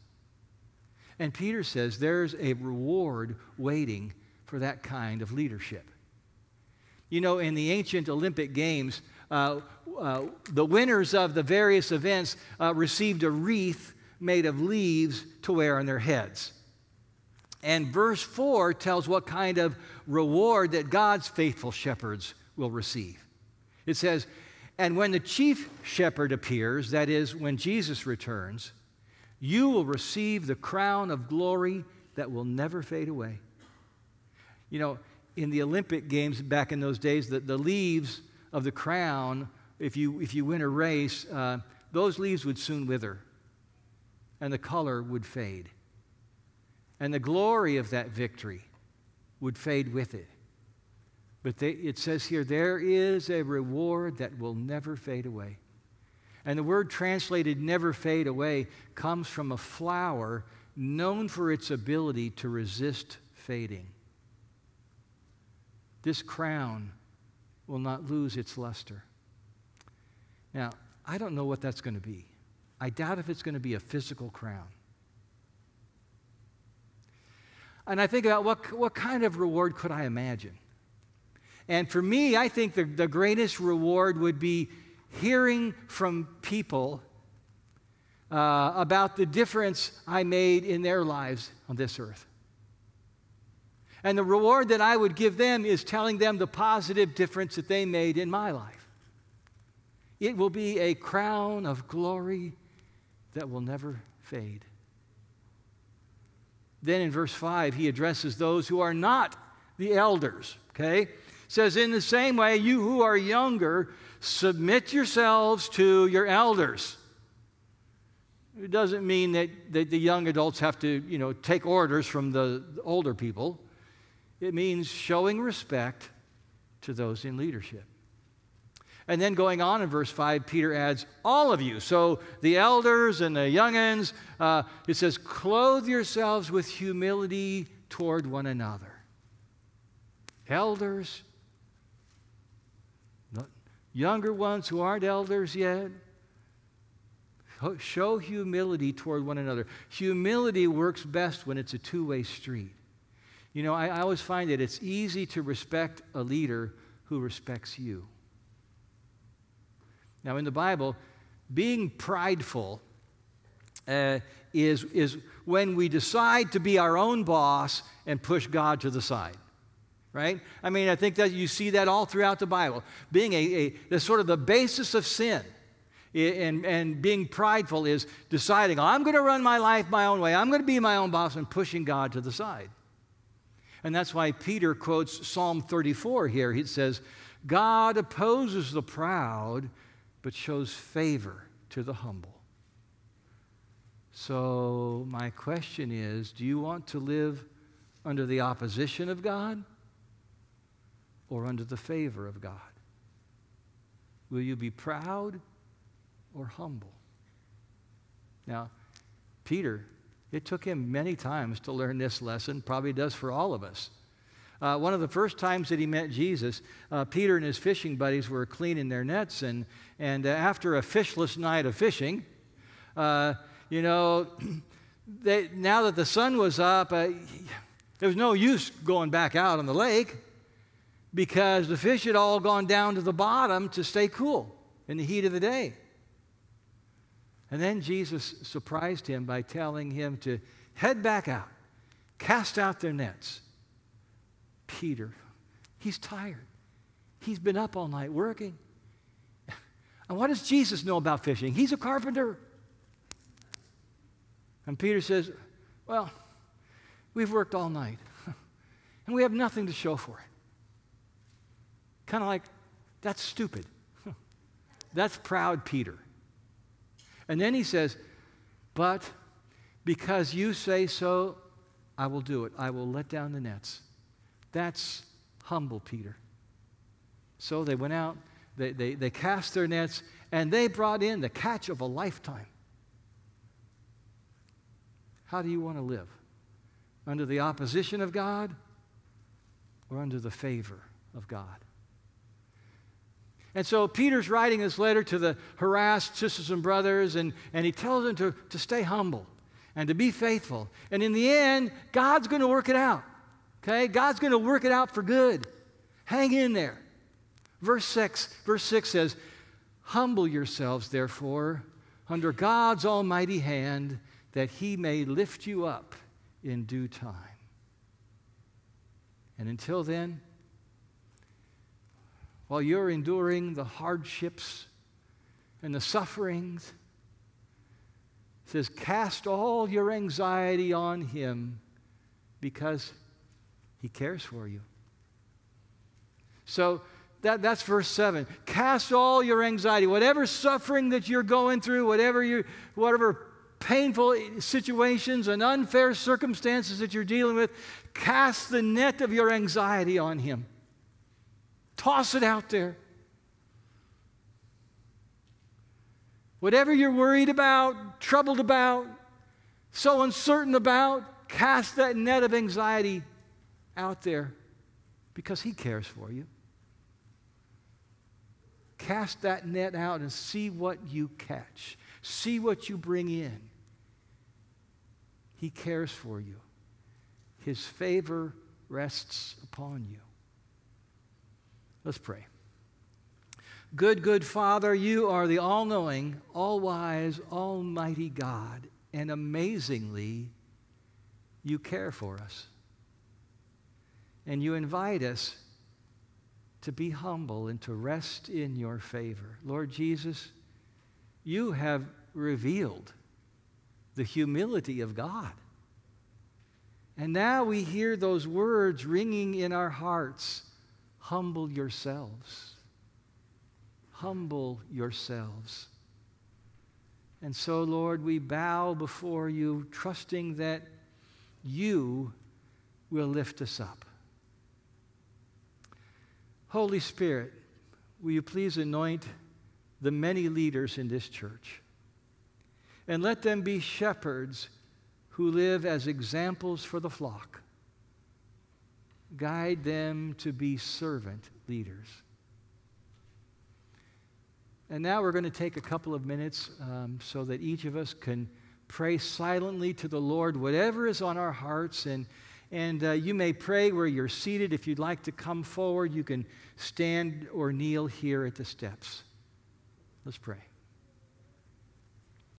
And 1.19 1.35
Peter 1.35 1.63
says 1.63 1.99
there's 1.99 2.35
a 2.39 2.53
reward 2.55 3.37
waiting 3.59 4.13
for 4.47 4.59
that 4.61 4.83
kind 4.83 5.21
of 5.21 5.33
leadership. 5.33 5.91
You 7.11 7.21
know, 7.21 7.39
in 7.39 7.55
the 7.55 7.73
ancient 7.73 8.09
Olympic 8.09 8.53
Games, 8.53 9.03
uh, 9.31 9.61
uh, 9.99 10.23
the 10.51 10.65
winners 10.65 11.15
of 11.15 11.35
the 11.35 11.43
various 11.43 11.93
events 11.93 12.37
uh, 12.61 12.73
received 12.75 13.23
a 13.23 13.31
wreath 13.31 13.95
made 14.21 14.47
of 14.47 14.61
leaves 14.61 15.25
to 15.43 15.53
wear 15.53 15.79
on 15.79 15.87
their 15.87 15.99
heads. 15.99 16.53
And 17.62 17.88
verse 17.88 18.23
4 18.23 18.75
tells 18.75 19.09
what 19.09 19.27
kind 19.27 19.59
of 19.59 19.77
reward 20.07 20.73
that 20.73 20.91
God's 20.91 21.29
faithful 21.29 21.73
shepherds 21.73 22.35
will 22.57 22.71
receive. 22.71 23.25
It 23.87 23.97
says, 23.97 24.27
And 24.79 24.97
when 24.97 25.11
the 25.11 25.21
chief 25.21 25.69
shepherd 25.83 26.33
appears, 26.33 26.91
that 26.93 27.09
is, 27.09 27.35
when 27.35 27.57
Jesus 27.57 28.07
returns, 28.07 28.73
you 29.41 29.71
will 29.71 29.85
receive 29.85 30.47
the 30.47 30.55
crown 30.55 31.11
of 31.11 31.29
glory 31.29 31.85
that 32.15 32.31
will 32.31 32.45
never 32.45 32.83
fade 32.83 33.09
away. 33.09 33.38
You 34.71 34.79
know, 34.79 34.99
in 35.37 35.51
the 35.51 35.62
Olympic 35.62 36.09
Games 36.09 36.42
back 36.42 36.73
in 36.73 36.81
those 36.81 36.99
days, 36.99 37.29
the, 37.29 37.40
the 37.40 37.57
leaves 37.57 38.21
of 38.53 38.64
the 38.64 38.73
crown, 38.73 39.49
if 39.79 39.97
you, 39.97 40.21
if 40.21 40.35
you 40.35 40.44
win 40.44 40.61
a 40.61 40.68
race, 40.68 41.25
uh, 41.27 41.59
those 41.92 42.18
leaves 42.18 42.44
would 42.44 42.59
soon 42.59 42.87
wither 42.87 43.21
and 44.40 44.53
the 44.53 44.59
color 44.59 45.03
would 45.03 45.25
fade. 45.25 45.68
And 47.01 47.15
the 47.15 47.19
glory 47.19 47.77
of 47.77 47.91
that 47.91 48.09
victory 48.09 48.65
would 49.41 49.57
fade 49.57 49.93
with 49.93 50.15
it. 50.15 50.29
But 51.43 51.59
they, 51.59 51.71
it 51.71 51.99
says 51.99 52.27
here, 52.27 52.45
there 52.45 52.79
is 52.79 53.31
a 53.31 53.43
reward 53.43 54.19
that 54.19 54.39
will 54.39 54.55
never 54.55 54.97
fade 54.97 55.27
away. 55.27 55.59
And 56.45 56.59
the 56.59 56.65
word 56.65 56.91
translated 56.91 57.61
never 57.61 57.93
fade 57.93 58.27
away 58.27 58.67
comes 58.95 59.29
from 59.29 59.53
a 59.53 59.57
flower 59.57 60.45
known 60.75 61.29
for 61.29 61.53
its 61.53 61.71
ability 61.71 62.31
to 62.31 62.49
resist 62.49 63.19
fading. 63.35 63.87
This 66.03 66.23
crown 66.23 66.93
will 67.67 67.79
not 67.79 68.11
lose 68.11 68.37
its 68.37 68.57
luster. 68.57 69.05
Now, 70.55 70.71
I 71.07 71.19
don't 71.19 71.35
know 71.35 71.45
what 71.45 71.61
that's 71.61 71.81
going 71.81 71.95
to 71.95 72.01
be. 72.01 72.25
I 72.81 72.91
doubt 72.91 73.19
if 73.19 73.29
it's 73.29 73.43
going 73.43 73.55
to 73.55 73.61
be 73.61 73.75
a 73.75 73.81
physical 73.81 74.31
crown. 74.31 74.69
And 77.88 78.01
I 78.01 78.07
think 78.07 78.27
about 78.27 78.44
what, 78.44 78.70
what 78.72 78.94
kind 78.94 79.24
of 79.24 79.38
reward 79.38 79.74
could 79.74 79.90
I 79.90 80.05
imagine? 80.05 80.59
And 81.68 81.90
for 81.90 82.03
me, 82.03 82.37
I 82.37 82.48
think 82.48 82.74
the, 82.74 82.85
the 82.85 83.09
greatest 83.09 83.59
reward 83.61 84.20
would 84.20 84.38
be 84.38 84.68
hearing 85.20 85.74
from 85.87 86.29
people 86.42 87.03
uh, 88.31 88.72
about 88.77 89.16
the 89.16 89.24
difference 89.24 89.92
I 90.07 90.22
made 90.22 90.64
in 90.64 90.83
their 90.83 91.03
lives 91.03 91.51
on 91.68 91.77
this 91.77 91.98
earth. 91.98 92.27
And 94.05 94.16
the 94.16 94.24
reward 94.24 94.68
that 94.68 94.83
I 94.83 94.96
would 94.96 95.16
give 95.16 95.38
them 95.38 95.64
is 95.64 95.83
telling 95.83 96.18
them 96.18 96.37
the 96.37 96.46
positive 96.46 97.14
difference 97.14 97.57
that 97.57 97.68
they 97.68 97.87
made 97.87 98.18
in 98.18 98.31
my 98.31 98.51
life. 98.51 98.87
It 100.20 100.37
will 100.37 100.51
be 100.51 100.79
a 100.79 100.94
crown 100.94 101.64
of 101.64 101.88
glory 101.88 102.53
that 103.35 103.48
will 103.48 103.61
never 103.61 104.03
fade. 104.20 104.64
Then 106.83 107.01
in 107.01 107.11
verse 107.11 107.33
5, 107.33 107.75
he 107.75 107.88
addresses 107.88 108.37
those 108.37 108.69
who 108.69 108.81
are 108.81 108.95
not 108.95 109.37
the 109.79 109.95
elders, 109.95 110.57
okay? 110.71 111.09
Says, 111.49 111.77
in 111.77 111.91
the 111.91 112.01
same 112.01 112.37
way, 112.37 112.57
you 112.57 112.81
who 112.81 113.03
are 113.03 113.17
younger, 113.17 113.91
submit 114.21 114.93
yourselves 114.93 115.69
to 115.71 116.07
your 116.07 116.27
elders. 116.27 116.97
It 118.61 118.71
doesn't 118.71 119.07
mean 119.07 119.33
that, 119.33 119.51
that 119.73 119.91
the 119.91 119.99
young 119.99 120.27
adults 120.29 120.61
have 120.61 120.79
to, 120.81 120.88
you 121.09 121.19
know, 121.19 121.33
take 121.33 121.64
orders 121.64 122.07
from 122.07 122.33
the 122.33 122.64
older 122.85 123.14
people. 123.14 123.61
It 124.41 124.53
means 124.53 124.88
showing 124.88 125.41
respect 125.41 126.11
to 126.83 126.93
those 126.93 127.25
in 127.25 127.37
leadership. 127.37 127.85
And 129.09 129.21
then 129.21 129.33
going 129.33 129.62
on 129.62 129.81
in 129.81 129.88
verse 129.88 130.11
5, 130.11 130.47
Peter 130.47 130.75
adds, 130.75 131.07
all 131.25 131.51
of 131.51 131.62
you. 131.62 131.81
So 131.81 132.21
the 132.42 132.59
elders 132.59 133.23
and 133.23 133.35
the 133.35 133.40
youngins, 133.40 134.12
uh, 134.38 134.64
it 134.87 134.94
says, 134.94 135.16
clothe 135.16 135.88
yourselves 135.88 136.51
with 136.51 136.68
humility 136.68 137.66
toward 137.88 138.27
one 138.27 138.44
another. 138.44 138.92
Elders, 140.47 141.23
younger 143.94 144.33
ones 144.33 144.68
who 144.68 144.81
aren't 144.81 145.05
elders 145.05 145.57
yet, 145.57 145.90
show 147.79 148.18
humility 148.18 148.92
toward 148.92 149.25
one 149.25 149.38
another. 149.38 149.66
Humility 149.88 150.66
works 150.66 151.03
best 151.03 151.47
when 151.47 151.59
it's 151.59 151.75
a 151.75 151.79
two 151.79 152.07
way 152.07 152.23
street. 152.23 152.71
You 153.53 153.62
know, 153.62 153.75
I, 153.75 153.88
I, 153.88 154.01
always 154.01 154.21
find 154.21 154.51
that 154.51 154.61
it's 154.61 154.81
easy 154.83 155.27
to 155.27 155.42
respect 155.42 156.03
a 156.14 156.23
leader 156.23 156.75
who 157.05 157.18
respects 157.18 157.79
you. 157.79 158.07
Now, 160.24 160.37
in 160.37 160.44
the 160.44 160.50
Bible, 160.50 160.96
being 161.52 161.90
prideful 161.90 162.81
uh, 163.87 164.20
is, 164.52 164.85
is 164.85 165.16
when 165.44 165.76
we 165.76 165.88
decide 165.88 166.52
to 166.52 166.61
be 166.61 166.78
our 166.78 166.96
own 166.96 167.24
boss 167.24 167.83
and 168.07 168.20
push 168.20 168.46
God 168.46 168.81
to 168.83 168.90
the 168.90 169.02
side 169.02 169.37
right? 170.12 170.40
I 170.62 170.70
mean, 170.70 170.88
I 170.88 170.96
think 170.96 171.16
that 171.16 171.31
you 171.31 171.46
see 171.46 171.70
that 171.70 171.87
all 171.87 172.04
throughout 172.04 172.38
the 172.40 172.46
Bible. 172.46 172.83
Being 173.12 173.35
a, 173.35 173.37
a 173.37 173.68
the 173.88 174.00
sort 174.00 174.18
of 174.18 174.26
the 174.26 174.37
basis 174.37 174.94
of 174.94 175.07
sin 175.07 175.42
and, 176.14 176.64
and 176.64 177.00
being 177.00 177.26
prideful 177.28 177.87
is 177.87 178.07
deciding, 178.31 178.78
I'm 178.78 179.02
going 179.02 179.14
to 179.14 179.22
run 179.22 179.42
my 179.42 179.59
life 179.59 179.88
my 179.90 180.07
own 180.07 180.20
way. 180.20 180.35
I'm 180.35 180.48
going 180.48 180.61
to 180.61 180.66
be 180.66 180.81
my 180.81 180.96
own 180.96 181.11
boss 181.11 181.37
and 181.37 181.48
pushing 181.48 181.85
God 181.85 182.12
to 182.12 182.20
the 182.20 182.33
side. 182.33 182.70
And 183.85 183.94
that's 183.94 184.12
why 184.12 184.33
Peter 184.33 184.74
quotes 184.74 185.26
Psalm 185.26 185.62
34 185.62 186.28
here. 186.28 186.52
He 186.52 186.64
says, 186.64 187.00
God 187.46 187.96
opposes 187.96 188.72
the 188.72 188.83
proud, 188.83 189.70
but 190.29 190.35
shows 190.35 190.75
favor 190.75 191.45
to 191.71 191.83
the 191.83 191.95
humble. 191.95 192.43
So, 194.12 195.07
my 195.09 195.31
question 195.31 195.91
is 195.91 196.33
do 196.33 196.45
you 196.45 196.61
want 196.61 196.87
to 196.88 196.99
live 196.99 197.43
under 198.05 198.27
the 198.27 198.43
opposition 198.43 199.09
of 199.09 199.23
God? 199.23 199.64
or 201.31 201.47
under 201.47 201.64
the 201.64 201.79
favor 201.79 202.27
of 202.27 202.43
God? 202.43 202.53
Will 204.31 204.43
you 204.43 204.55
be 204.55 204.69
proud 204.69 205.41
or 206.35 206.45
humble? 206.45 206.93
Now, 208.47 208.69
Peter, 209.45 209.87
it 210.31 210.45
took 210.45 210.62
him 210.62 210.93
many 210.93 211.17
times 211.17 211.59
to 211.61 211.73
learn 211.73 211.97
this 211.97 212.21
lesson, 212.21 212.61
probably 212.61 212.93
does 212.93 213.14
for 213.14 213.33
all 213.33 213.55
of 213.55 213.62
us. 213.62 213.88
Uh, 214.61 214.77
one 214.77 214.92
of 214.92 215.01
the 215.01 215.09
first 215.09 215.38
times 215.38 215.68
that 215.68 215.79
he 215.79 215.87
met 215.87 216.11
Jesus, 216.11 216.62
uh, 216.90 217.05
Peter 217.05 217.37
and 217.37 217.44
his 217.44 217.57
fishing 217.57 217.94
buddies 217.94 218.29
were 218.29 218.44
cleaning 218.44 218.88
their 218.88 219.05
nets, 219.05 219.42
and, 219.42 219.64
and 220.01 220.27
uh, 220.27 220.31
after 220.31 220.77
a 220.77 220.83
fishless 220.83 221.38
night 221.38 221.64
of 221.64 221.77
fishing, 221.77 222.25
uh, 222.97 223.35
you 223.68 223.83
know, 223.83 224.27
they, 225.23 225.49
now 225.55 225.83
that 225.83 225.94
the 225.94 226.05
sun 226.05 226.37
was 226.37 226.59
up, 226.59 226.92
uh, 226.92 227.09
there 228.01 228.09
was 228.09 228.16
no 228.16 228.33
use 228.33 228.71
going 228.71 229.11
back 229.11 229.37
out 229.37 229.61
on 229.61 229.66
the 229.66 229.75
lake 229.75 230.16
because 231.14 231.68
the 231.68 231.77
fish 231.77 232.05
had 232.05 232.16
all 232.16 232.40
gone 232.40 232.66
down 232.66 232.97
to 232.97 233.01
the 233.01 233.12
bottom 233.12 233.68
to 233.71 233.85
stay 233.85 234.09
cool 234.09 234.55
in 234.88 234.97
the 234.97 235.05
heat 235.05 235.25
of 235.25 235.33
the 235.33 235.40
day. 235.40 235.75
And 237.51 237.62
then 237.62 237.81
Jesus 237.81 238.35
surprised 238.42 239.07
him 239.07 239.25
by 239.25 239.42
telling 239.42 239.90
him 239.90 240.16
to 240.18 240.40
head 240.75 241.03
back 241.03 241.29
out, 241.29 241.49
cast 242.18 242.59
out 242.59 242.81
their 242.81 242.92
nets. 242.92 243.40
Peter, 244.68 245.12
he's 245.78 245.98
tired. 245.98 246.46
He's 247.20 247.40
been 247.40 247.57
up 247.57 247.76
all 247.76 247.88
night 247.88 248.12
working. 248.12 248.57
And 250.09 250.16
what 250.16 250.28
does 250.28 250.42
Jesus 250.48 250.85
know 250.85 250.96
about 250.96 251.24
fishing? 251.24 251.52
He's 251.52 251.72
a 251.72 251.76
carpenter. 251.76 252.38
And 254.66 254.78
Peter 254.78 255.00
says, 255.00 255.31
Well, 255.87 256.11
we've 257.14 257.33
worked 257.33 257.54
all 257.54 257.68
night, 257.68 257.98
and 259.07 259.14
we 259.14 259.22
have 259.22 259.33
nothing 259.33 259.66
to 259.66 259.72
show 259.72 259.96
for 259.96 260.12
it. 260.12 260.24
Kind 262.07 262.22
of 262.22 262.28
like, 262.28 262.42
that's 263.02 263.20
stupid. 263.20 263.66
that's 264.94 265.16
proud 265.18 265.64
Peter. 265.64 265.98
And 267.28 267.38
then 267.38 267.52
he 267.52 267.62
says, 267.62 267.96
But 268.74 269.09
because 269.85 270.33
you 270.33 270.54
say 270.54 270.87
so, 270.87 271.37
I 271.98 272.07
will 272.07 272.22
do 272.22 272.44
it. 272.44 272.52
I 272.57 272.70
will 272.70 272.87
let 272.87 273.09
down 273.09 273.33
the 273.33 273.40
nets. 273.40 273.83
That's 274.53 275.03
humble 275.45 275.81
Peter. 275.81 276.17
So 277.39 277.65
they 277.65 277.75
went 277.75 277.93
out, 277.93 278.17
they, 278.57 278.73
they, 278.73 278.95
they 278.95 279.11
cast 279.11 279.55
their 279.55 279.67
nets, 279.67 280.03
and 280.33 280.53
they 280.53 280.69
brought 280.69 281.03
in 281.03 281.21
the 281.21 281.29
catch 281.29 281.69
of 281.69 281.81
a 281.81 281.87
lifetime. 281.87 282.47
How 285.25 285.43
do 285.43 285.49
you 285.49 285.61
want 285.61 285.77
to 285.77 285.83
live? 285.83 286.09
Under 287.07 287.25
the 287.25 287.41
opposition 287.41 288.01
of 288.01 288.13
God 288.13 288.55
or 289.91 290.01
under 290.01 290.19
the 290.19 290.31
favor 290.31 290.81
of 291.17 291.29
God? 291.29 291.65
And 293.55 293.67
so 293.67 293.89
Peter's 293.89 294.29
writing 294.29 294.61
this 294.61 294.79
letter 294.79 295.03
to 295.05 295.19
the 295.19 295.37
harassed 295.57 296.17
sisters 296.17 296.51
and 296.51 296.63
brothers, 296.63 297.17
and, 297.17 297.33
and 297.53 297.65
he 297.65 297.73
tells 297.73 298.05
them 298.05 298.15
to, 298.17 298.35
to 298.51 298.59
stay 298.59 298.83
humble 298.83 299.27
and 299.75 299.89
to 299.89 299.95
be 299.95 300.11
faithful. 300.11 300.69
And 300.91 301.03
in 301.03 301.13
the 301.13 301.29
end, 301.31 301.73
God's 301.93 302.29
going 302.29 302.43
to 302.43 302.49
work 302.49 302.69
it 302.69 302.77
out. 302.77 303.03
Okay? 303.62 303.88
God's 303.88 304.21
going 304.21 304.33
to 304.33 304.38
work 304.38 304.64
it 304.64 304.73
out 304.73 304.94
for 304.94 305.03
good. 305.03 305.47
Hang 306.05 306.33
in 306.33 306.53
there. 306.53 306.79
Verse 307.61 307.85
6, 307.85 308.33
verse 308.44 308.62
6 308.62 308.88
says, 308.88 309.16
Humble 309.83 310.29
yourselves, 310.29 310.88
therefore, 310.88 311.62
under 312.09 312.33
God's 312.33 312.85
almighty 312.85 313.38
hand, 313.38 313.99
that 314.33 314.51
he 314.51 314.77
may 314.77 315.05
lift 315.05 315.47
you 315.47 315.66
up 315.66 315.94
in 316.44 316.64
due 316.64 316.88
time. 316.88 317.14
And 319.38 319.49
until 319.49 319.83
then, 319.85 320.21
while 322.49 322.62
you're 322.62 322.90
enduring 322.90 323.55
the 323.55 323.64
hardships 323.64 324.66
and 325.62 325.75
the 325.75 325.81
sufferings, 325.81 326.73
it 328.47 328.51
says, 328.51 328.68
Cast 328.68 329.27
all 329.27 329.68
your 329.68 329.90
anxiety 329.90 330.73
on 330.73 331.03
him 331.03 331.61
because 332.40 332.92
he 333.81 333.88
cares 333.88 334.23
for 334.23 334.47
you. 334.47 334.61
So 336.45 336.81
that, 337.23 337.43
that's 337.43 337.62
verse 337.62 337.88
7. 337.88 338.27
Cast 338.47 338.93
all 338.93 339.23
your 339.23 339.43
anxiety, 339.43 339.87
whatever 339.87 340.27
suffering 340.27 340.91
that 340.91 341.09
you're 341.09 341.23
going 341.23 341.61
through, 341.61 341.87
whatever, 341.87 342.23
you, 342.23 342.45
whatever 342.75 343.27
painful 343.61 344.17
situations 344.41 345.29
and 345.29 345.43
unfair 345.43 345.95
circumstances 345.95 346.79
that 346.79 346.95
you're 346.95 347.05
dealing 347.05 347.37
with, 347.37 347.51
cast 347.93 348.51
the 348.51 348.62
net 348.62 349.01
of 349.01 349.12
your 349.12 349.33
anxiety 349.33 349.99
on 349.99 350.19
him. 350.19 350.47
Toss 351.77 352.14
it 352.14 352.23
out 352.23 352.49
there. 352.51 352.77
Whatever 356.41 356.73
you're 356.73 356.93
worried 356.93 357.29
about, 357.29 358.01
troubled 358.01 358.38
about, 358.38 358.87
so 359.73 360.03
uncertain 360.03 360.55
about, 360.55 361.29
cast 361.29 361.77
that 361.77 361.97
net 361.97 362.23
of 362.23 362.33
anxiety 362.33 363.03
out 363.79 364.03
there 364.03 364.35
because 365.14 365.41
He 365.41 365.53
cares 365.53 365.87
for 365.87 366.12
you. 366.12 366.27
Cast 368.77 369.23
that 369.23 369.47
net 369.47 369.75
out 369.75 370.01
and 370.01 370.12
see 370.12 370.51
what 370.51 370.79
you 370.88 371.09
catch, 371.19 371.79
see 372.03 372.38
what 372.38 372.69
you 372.69 372.77
bring 372.77 373.11
in. 373.11 373.41
He 375.37 375.51
cares 375.51 375.91
for 375.91 376.21
you, 376.21 376.37
His 377.45 377.64
favor 377.64 378.35
rests 378.69 379.37
upon 379.43 379.87
you. 379.91 379.99
Let's 381.85 381.99
pray. 381.99 382.27
Good, 383.77 384.03
good 384.03 384.25
Father, 384.25 384.75
you 384.75 385.09
are 385.09 385.27
the 385.27 385.38
all 385.38 385.64
knowing, 385.64 386.21
all 386.35 386.59
wise, 386.59 387.21
almighty 387.31 388.09
God, 388.09 388.67
and 388.93 389.11
amazingly, 389.11 390.31
you 391.45 391.59
care 391.59 391.93
for 391.93 392.19
us. 392.19 392.47
And 394.29 394.43
you 394.43 394.55
invite 394.55 395.03
us 395.03 395.35
to 396.61 396.71
be 396.71 396.91
humble 396.91 397.49
and 397.49 397.59
to 397.62 397.73
rest 397.73 398.29
in 398.29 398.55
your 398.55 398.79
favor. 398.79 399.38
Lord 399.43 399.71
Jesus, 399.71 400.31
you 401.25 401.53
have 401.53 401.87
revealed 402.12 402.93
the 403.95 404.03
humility 404.05 404.83
of 404.83 404.95
God. 404.95 405.33
And 406.99 407.14
now 407.14 407.45
we 407.45 407.62
hear 407.62 407.97
those 407.97 408.29
words 408.29 408.85
ringing 408.85 409.35
in 409.35 409.51
our 409.53 409.71
hearts 409.71 410.43
humble 410.99 411.51
yourselves. 411.51 412.55
Humble 413.93 414.61
yourselves. 414.71 415.69
And 417.23 417.35
so, 417.35 417.62
Lord, 417.62 418.05
we 418.05 418.19
bow 418.19 418.75
before 418.75 419.31
you, 419.31 419.67
trusting 419.71 420.37
that 420.37 420.62
you 421.43 422.12
will 422.91 423.09
lift 423.09 423.41
us 423.41 423.59
up. 423.59 423.87
Holy 426.49 426.81
Spirit, 426.81 427.33
will 428.03 428.13
you 428.13 428.23
please 428.23 428.57
anoint 428.57 429.05
the 429.81 429.91
many 429.91 430.29
leaders 430.29 430.79
in 430.79 430.89
this 430.89 431.09
church? 431.09 431.63
And 432.87 433.03
let 433.03 433.23
them 433.23 433.43
be 433.43 433.61
shepherds 433.61 434.49
who 435.11 435.31
live 435.31 435.67
as 435.67 435.87
examples 435.87 436.65
for 436.65 436.81
the 436.81 436.89
flock. 436.89 437.43
Guide 439.17 439.63
them 439.65 440.15
to 440.19 440.33
be 440.33 440.57
servant 440.57 441.29
leaders. 441.49 441.87
And 444.71 444.83
now 444.83 445.03
we're 445.03 445.13
going 445.13 445.25
to 445.25 445.31
take 445.31 445.57
a 445.57 445.63
couple 445.63 445.95
of 445.95 446.07
minutes 446.07 446.51
um, 446.61 446.99
so 447.03 447.25
that 447.25 447.41
each 447.41 447.65
of 447.65 447.77
us 447.77 447.95
can 447.95 448.29
pray 448.69 448.99
silently 448.99 449.73
to 449.75 449.89
the 449.89 450.01
Lord, 450.01 450.37
whatever 450.37 450.87
is 450.87 451.03
on 451.03 451.17
our 451.17 451.33
hearts. 451.33 451.87
And 451.87 452.07
and 452.51 452.83
uh, 452.83 452.93
you 452.93 453.15
may 453.15 453.33
pray 453.33 453.73
where 453.73 453.87
you're 453.87 454.09
seated. 454.09 454.53
If 454.53 454.67
you'd 454.67 454.79
like 454.79 455.03
to 455.05 455.13
come 455.13 455.43
forward, 455.43 455.93
you 455.93 456.05
can 456.05 456.27
stand 456.57 457.29
or 457.33 457.53
kneel 457.53 457.87
here 457.87 458.25
at 458.25 458.35
the 458.35 458.45
steps. 458.45 459.03
Let's 460.05 460.19
pray. 460.19 460.39